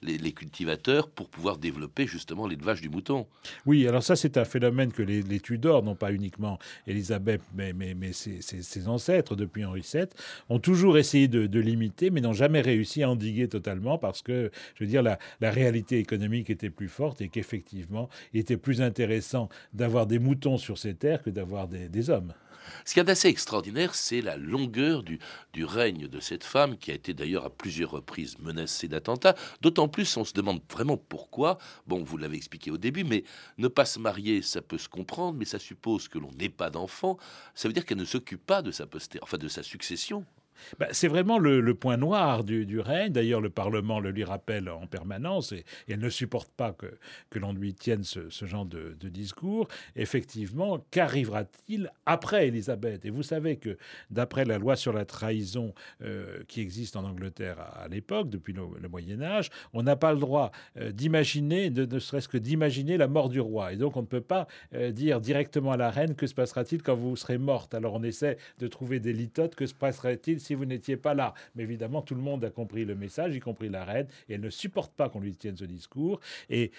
les, 0.03 0.19
les, 0.19 0.33
cultivateurs 0.33 1.09
pour 1.09 1.29
pouvoir 1.29 1.59
développer 1.59 2.07
justement 2.07 2.47
l'élevage 2.47 2.81
du 2.81 2.89
mouton. 2.89 3.27
Oui, 3.67 3.87
alors 3.89 4.03
ça, 4.03 4.15
c'est 4.15 4.37
un 4.37 4.45
phénomène 4.45 4.93
que 4.93 5.03
les, 5.03 5.41
Tudors, 5.41 5.83
non 5.83 5.95
pas 5.95 6.13
uniquement 6.13 6.59
Élisabeth, 6.87 7.41
mais, 7.55 7.73
mais, 7.73 7.95
mais 7.95 8.13
ses, 8.13 8.41
ses 8.43 8.89
ancêtres, 8.89 9.35
depuis 9.40 9.64
Henri 9.64 9.83
VII, 9.92 10.07
ont 10.48 10.59
toujours 10.59 10.98
essayé 10.98 11.29
de, 11.29 11.61
limiter, 11.61 12.11
mais 12.11 12.20
n'ont 12.20 12.33
jamais 12.33 12.61
réussi 12.61 13.03
à 13.03 13.11
endiguer 13.11 13.48
totalement 13.48 13.98
parce 13.98 14.22
que, 14.22 14.50
je 14.76 14.85
veux 14.85 14.88
dire, 14.88 15.03
la, 15.03 15.18
réalité 15.40 15.98
économique 15.98 16.48
était 16.50 16.70
plus 16.70 16.88
forte 16.88 17.20
et 17.20 17.29
qu'effectivement, 17.29 18.09
il 18.33 18.40
était 18.40 18.57
plus 18.57 18.81
intéressant 18.81 19.48
d'avoir 19.74 20.07
des 20.07 20.18
moutons 20.18 20.59
sur 20.59 20.79
ces 20.79 20.94
terres 20.94 21.22
que 21.22 21.31
d'avoir 21.31 21.68
des 21.68 22.11
hommes. 22.11 22.33
Ce 22.85 22.95
qui 22.95 23.01
est 23.01 23.09
assez 23.09 23.29
extraordinaire, 23.29 23.95
c'est 23.95 24.21
la 24.21 24.37
longueur 24.37 25.03
du, 25.03 25.19
règne 25.65 26.09
de 26.09 26.21
cette 26.21 26.45
femme, 26.45 26.79
qui 26.79 26.91
a 26.91 26.95
été 26.95 27.15
d'ailleurs 27.15 27.45
à 27.45 27.51
plusieurs 27.51 27.91
reprises 27.91 28.39
menacée 28.39 28.89
d'attentats. 28.89 29.35
D'autant 29.61 29.89
plus, 29.89 30.17
on 30.17 30.25
se 30.25 30.33
demande 30.33 30.61
vraiment 30.71 30.97
pourquoi. 30.97 31.59
Bon, 31.87 32.03
vous 32.03 32.17
l'avez 32.17 32.37
expliqué 32.37 32.71
au 32.71 32.79
début, 32.79 33.05
mais 33.05 33.25
ne 33.59 33.69
pas 33.69 33.85
se 33.85 33.99
marier, 33.99 34.43
ça 34.43 34.63
peut 34.63 34.79
se 34.79 34.89
comprendre, 34.89 35.39
mais 35.39 35.45
ça 35.45 35.59
suppose 35.59 36.09
que 36.09 36.19
l'on 36.19 36.33
n'ait 36.33 36.49
pas 36.49 36.71
d'enfant. 36.71 37.19
Ça 37.55 37.69
veut 37.69 37.75
dire 37.75 37.85
qu'elle 37.85 37.99
ne 37.99 38.05
s'occupe 38.05 38.45
pas 38.45 38.63
de 38.63 38.71
sa 38.71 38.87
enfin 39.23 39.39
de 39.39 39.49
sa 39.49 39.63
succession. 39.63 40.25
Bah, 40.79 40.88
c'est 40.92 41.09
vraiment 41.09 41.38
le, 41.38 41.75
point 41.75 41.96
noir 41.96 42.44
du, 42.44 42.81
règne. 42.81 43.12
D'ailleurs, 43.12 43.40
le 43.40 43.51
Parlement 43.51 44.01
le 44.01 44.11
lui 44.11 44.25
rappelle 44.25 44.68
en 44.68 44.87
permanence 44.87 45.53
et, 45.53 45.64
elle 45.88 46.01
ne 46.01 46.09
supporte 46.09 46.51
pas 46.53 46.73
que, 46.73 47.38
l'on 47.38 47.53
lui 47.53 47.75
tienne 47.75 48.05
ce, 48.05 48.29
genre 48.46 48.66
de, 48.66 48.94
discours. 49.09 49.68
Effectivement, 49.96 50.85
qu'arrivera-t-il 50.90 51.90
après 52.07 52.49
Élisabeth? 52.49 53.05
Et 53.05 53.11
vous 53.11 53.23
savez 53.23 53.57
que, 53.57 53.77
d'après 54.11 54.44
la 54.44 54.59
loi 54.59 54.77
sur 54.77 54.92
la 54.92 55.05
trahison 55.05 55.75
euh, 56.03 56.42
qui 56.49 56.61
existe 56.61 56.96
en 56.96 57.05
Angleterre 57.05 57.59
à, 57.61 57.88
l'époque, 57.88 58.31
depuis 58.31 58.53
le, 58.53 58.88
Moyen 58.88 59.23
Âge, 59.23 59.51
on 59.73 59.83
n'a 59.83 59.96
pas 59.96 60.12
le 60.12 60.18
droit 60.18 60.51
euh, 60.77 60.92
d'imaginer, 60.92 61.70
ne 61.70 61.99
serait-ce 61.99 62.29
que 62.29 62.38
d'imaginer 62.38 62.96
la 62.96 63.09
mort 63.09 63.29
du 63.29 63.40
roi. 63.40 63.73
Et 63.73 63.77
donc, 63.77 63.96
on 63.96 64.03
ne 64.03 64.07
peut 64.07 64.20
pas 64.20 64.46
euh, 64.75 64.90
dire 64.90 65.20
directement 65.20 65.73
à 65.73 65.77
la 65.77 65.90
reine 65.90 66.14
que 66.14 66.27
se 66.27 66.35
passera-t-il 66.35 66.83
quand 66.83 66.94
vous 66.94 67.16
serez 67.16 67.38
morte? 67.38 67.75
Alors, 67.75 67.94
on 67.94 68.03
essaie 68.03 68.37
de 68.59 68.66
trouver 68.66 69.01
des 69.01 69.12
litotes. 69.12 69.55
Que 69.55 69.66
se 69.66 69.75
passera-t-il 69.75 70.40
si 70.40 70.50
vous 70.55 70.65
n'étiez 70.67 70.97
pas 70.97 71.15
là. 71.15 71.35
Mais 71.55 71.63
évidemment, 71.63 72.03
tout 72.03 72.15
le 72.15 72.23
monde 72.23 72.45
a 72.45 72.51
compris 72.51 72.85
le 72.85 72.95
message, 72.95 73.35
y 73.35 73.41
compris 73.41 73.69
la 73.69 73.85
reine, 73.85 74.07
et 74.29 74.35
elle 74.35 74.41
ne 74.41 74.51
supporte 74.51 74.93
pas 74.95 75.09
qu'on 75.09 75.21
lui 75.21 75.35
tienne 75.35 75.57
ce 75.57 75.65
discours. 75.65 76.21
Et, 76.49 76.73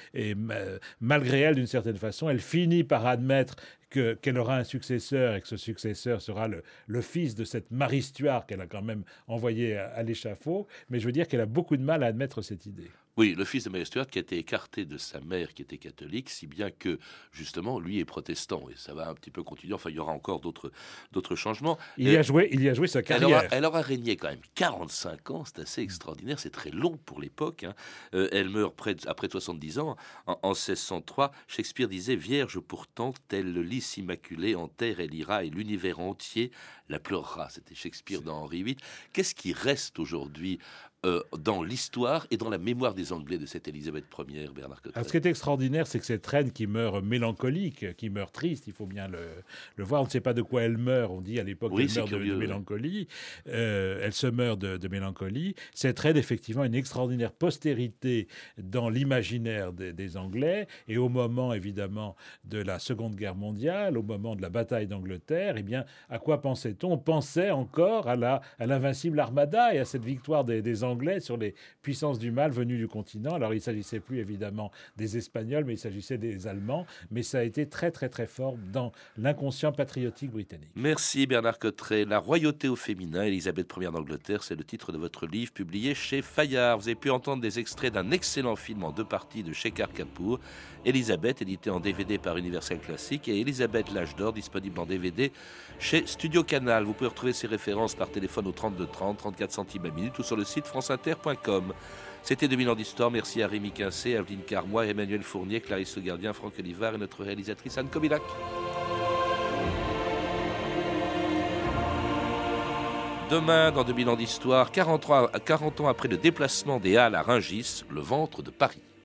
malgré 0.99 1.41
elle, 1.41 1.55
d'une 1.55 1.67
certaine 1.67 1.97
façon, 1.97 2.29
elle 2.29 2.39
finit 2.39 2.83
par 2.83 3.05
admettre 3.05 3.55
qu'elle 3.89 4.37
aura 4.37 4.57
un 4.57 4.63
successeur 4.63 5.35
et 5.35 5.41
que 5.41 5.47
ce 5.47 5.57
successeur 5.57 6.21
sera 6.21 6.47
le, 6.47 7.01
fils 7.01 7.35
de 7.35 7.43
cette 7.43 7.71
Marie 7.71 8.01
Stuart 8.01 8.45
qu'elle 8.45 8.61
a 8.61 8.67
quand 8.67 8.81
même 8.81 9.03
envoyé 9.27 9.75
à 9.77 10.01
l'échafaud. 10.03 10.67
Mais 10.89 10.99
je 10.99 11.05
veux 11.05 11.11
dire 11.11 11.27
qu'elle 11.27 11.41
a 11.41 11.45
beaucoup 11.45 11.75
de 11.75 11.83
mal 11.83 12.03
à 12.03 12.07
admettre 12.07 12.41
cette 12.41 12.65
idée. 12.65 12.89
Oui, 13.21 13.35
le 13.37 13.45
fils 13.45 13.65
de 13.65 13.69
Mary 13.69 13.85
Stuart 13.85 14.07
qui 14.07 14.17
a 14.17 14.21
été 14.21 14.39
écarté 14.39 14.83
de 14.83 14.97
sa 14.97 15.21
mère 15.21 15.53
qui 15.53 15.61
était 15.61 15.77
catholique, 15.77 16.27
si 16.27 16.47
bien 16.47 16.71
que 16.71 16.97
justement 17.31 17.79
lui 17.79 17.99
est 17.99 18.05
protestant 18.05 18.63
et 18.71 18.75
ça 18.75 18.95
va 18.95 19.07
un 19.07 19.13
petit 19.13 19.29
peu 19.29 19.43
continuer. 19.43 19.75
Enfin, 19.75 19.91
il 19.91 19.97
y 19.97 19.99
aura 19.99 20.11
encore 20.11 20.39
d'autres 20.39 20.71
d'autres 21.11 21.35
changements. 21.35 21.77
Il 21.99 22.09
y 22.09 22.17
a 22.17 22.23
joué, 22.23 22.49
il 22.51 22.63
y 22.63 22.67
a 22.67 22.73
joué 22.73 22.87
sa 22.87 23.03
carrière. 23.03 23.47
Elle 23.51 23.65
aura, 23.65 23.81
régné 23.81 24.17
quand 24.17 24.29
même 24.29 24.41
45 24.55 25.29
ans, 25.29 25.43
c'est 25.45 25.59
assez 25.59 25.83
extraordinaire, 25.83 26.39
c'est 26.39 26.49
très 26.49 26.71
long 26.71 26.97
pour 27.05 27.21
l'époque. 27.21 27.63
Hein. 27.63 27.75
Euh, 28.15 28.27
elle 28.31 28.49
meurt 28.49 28.75
près 28.75 28.95
après 29.05 29.29
70 29.29 29.77
ans 29.77 29.97
en, 30.25 30.39
en, 30.41 30.53
1603. 30.53 31.31
Shakespeare 31.47 31.89
disait 31.89 32.15
Vierge 32.15 32.59
pourtant, 32.59 33.13
tel 33.27 33.53
le 33.53 33.61
lys 33.61 33.97
immaculé 33.97 34.55
en 34.55 34.67
terre 34.67 34.99
elle 34.99 35.13
ira 35.13 35.43
et 35.43 35.51
l'univers 35.51 35.99
entier 35.99 36.49
la 36.89 36.97
pleurera. 36.97 37.49
C'était 37.51 37.75
Shakespeare 37.75 38.23
dans 38.23 38.37
Henri 38.41 38.63
VIII. 38.63 38.77
Qu'est-ce 39.13 39.35
qui 39.35 39.53
reste 39.53 39.99
aujourd'hui 39.99 40.57
euh, 41.03 41.19
dans 41.39 41.63
l'histoire 41.63 42.27
et 42.29 42.37
dans 42.37 42.49
la 42.51 42.59
mémoire 42.59 42.93
des 42.93 43.11
Anglais 43.11 43.39
de 43.39 43.47
cette 43.47 43.67
Élisabeth 43.67 44.05
Ier, 44.29 44.49
Bernard 44.53 44.83
Cotteret. 44.83 45.03
ce 45.03 45.09
qui 45.09 45.17
est 45.17 45.25
extraordinaire, 45.25 45.87
c'est 45.87 45.97
que 45.97 46.05
cette 46.05 46.27
reine 46.27 46.51
qui 46.51 46.67
meurt 46.67 47.03
mélancolique, 47.03 47.95
qui 47.95 48.11
meurt 48.11 48.31
triste, 48.31 48.67
il 48.67 48.73
faut 48.73 48.85
bien 48.85 49.07
le, 49.07 49.83
voir. 49.83 50.03
On 50.03 50.05
ne 50.05 50.09
sait 50.11 50.21
pas 50.21 50.35
de 50.35 50.43
quoi 50.43 50.61
elle 50.61 50.77
meurt. 50.77 51.11
On 51.11 51.21
dit 51.21 51.39
à 51.39 51.43
l'époque 51.43 51.75
qu'elle 51.75 51.91
meurt 51.91 52.11
de, 52.11 52.35
mélancolie. 52.35 53.07
Euh, 53.47 53.99
elle 54.03 54.13
se 54.13 54.27
meurt 54.27 54.59
de, 54.59 54.87
mélancolie. 54.89 55.55
Cette 55.73 55.97
reine, 55.97 56.17
effectivement, 56.17 56.63
une 56.65 56.75
extraordinaire 56.75 57.31
postérité 57.31 58.27
dans 58.59 58.87
l'imaginaire 58.87 59.73
des, 59.73 60.17
Anglais. 60.17 60.67
Et 60.87 60.99
au 60.99 61.09
moment, 61.09 61.51
évidemment, 61.51 62.15
de 62.43 62.59
la 62.59 62.77
Seconde 62.77 63.15
Guerre 63.15 63.35
mondiale, 63.35 63.97
au 63.97 64.03
moment 64.03 64.35
de 64.35 64.43
la 64.43 64.49
bataille 64.49 64.85
d'Angleterre, 64.85 65.55
eh 65.57 65.63
bien, 65.63 65.83
à 66.11 66.19
quoi 66.19 66.43
pensait-on? 66.43 66.91
On 66.91 66.97
pensait 66.99 67.49
encore 67.49 68.07
à 68.07 68.15
l'invincible 68.59 69.19
à 69.19 69.23
Armada 69.23 69.73
et 69.73 69.79
à 69.79 69.85
cette 69.85 70.05
victoire 70.05 70.43
des, 70.43 70.61
des 70.61 70.83
Anglais 70.83 70.90
Anglais 70.91 71.19
sur 71.19 71.37
les 71.37 71.55
puissances 71.81 72.19
du 72.19 72.31
mal 72.31 72.51
venues 72.51 72.77
du 72.77 72.87
continent. 72.87 73.33
Alors 73.33 73.53
il 73.53 73.61
s'agissait 73.61 73.99
plus 73.99 74.19
évidemment 74.19 74.71
des 74.97 75.17
Espagnols, 75.17 75.65
mais 75.65 75.73
il 75.73 75.79
s'agissait 75.79 76.17
des 76.17 76.47
Allemands. 76.47 76.85
Mais 77.11 77.23
ça 77.23 77.39
a 77.39 77.43
été 77.43 77.67
très 77.67 77.91
très 77.91 78.09
très 78.09 78.27
fort 78.27 78.57
dans 78.71 78.91
l'inconscient 79.17 79.71
patriotique 79.71 80.31
britannique. 80.31 80.69
Merci 80.75 81.27
Bernard 81.27 81.59
Cotteret. 81.59 82.05
La 82.05 82.19
royauté 82.19 82.67
au 82.67 82.75
féminin, 82.75 83.23
Elisabeth 83.23 83.71
Ier 83.77 83.91
d'Angleterre, 83.91 84.43
c'est 84.43 84.55
le 84.55 84.63
titre 84.63 84.91
de 84.91 84.97
votre 84.97 85.25
livre 85.25 85.51
publié 85.51 85.95
chez 85.95 86.21
Fayard. 86.21 86.77
Vous 86.77 86.87
avez 86.87 86.95
pu 86.95 87.09
entendre 87.09 87.41
des 87.41 87.59
extraits 87.59 87.93
d'un 87.93 88.11
excellent 88.11 88.55
film 88.55 88.83
en 88.83 88.91
deux 88.91 89.05
parties 89.05 89.43
de 89.43 89.53
Shekhar 89.53 89.91
Kapoor. 89.91 90.39
Elisabeth, 90.83 91.41
édité 91.41 91.69
en 91.69 91.79
DVD 91.79 92.17
par 92.17 92.37
Universal 92.37 92.79
Classic, 92.79 93.27
et 93.27 93.39
Elisabeth 93.39 93.91
l'âge 93.93 94.15
d'or, 94.15 94.33
disponible 94.33 94.79
en 94.79 94.85
DVD 94.85 95.31
chez 95.79 96.05
Studio 96.05 96.43
Canal. 96.43 96.83
Vous 96.83 96.93
pouvez 96.93 97.09
retrouver 97.09 97.33
ces 97.33 97.47
références 97.47 97.95
par 97.95 98.09
téléphone 98.09 98.47
au 98.47 98.51
32 98.51 98.87
30, 98.87 99.17
34 99.17 99.51
centimes 99.51 99.85
à 99.85 99.89
minute 99.89 100.17
ou 100.19 100.23
sur 100.23 100.35
le 100.35 100.43
site 100.43 100.65
C'était 102.23 102.47
2000 102.47 102.69
ans 102.69 102.75
d'histoire. 102.75 103.09
Merci 103.09 103.41
à 103.41 103.47
Rémi 103.47 103.71
Quincé, 103.71 104.15
Aveline 104.15 104.41
Carmois, 104.41 104.85
Emmanuel 104.85 105.23
Fournier, 105.23 105.59
Clarisse 105.61 105.95
Le 105.95 106.03
Gardien, 106.03 106.33
Franck 106.33 106.53
Olivard 106.59 106.93
et 106.93 106.97
notre 106.97 107.23
réalisatrice 107.23 107.77
Anne 107.77 107.87
Kobilac. 107.89 108.21
demain 113.29 113.71
dans 113.71 113.83
2000 113.85 114.09
ans 114.09 114.15
d'histoire, 114.17 114.71
40, 114.71 115.09
ans- 115.09 115.27
40 115.45 115.79
ans 115.81 115.87
après 115.87 116.09
le 116.09 116.17
déplacement 116.17 116.79
des 116.81 116.97
Halles 116.97 117.15
à 117.15 117.21
Rungis, 117.21 117.83
le 117.89 118.01
ventre 118.01 118.41
de 118.41 118.51
Paris. 118.51 118.81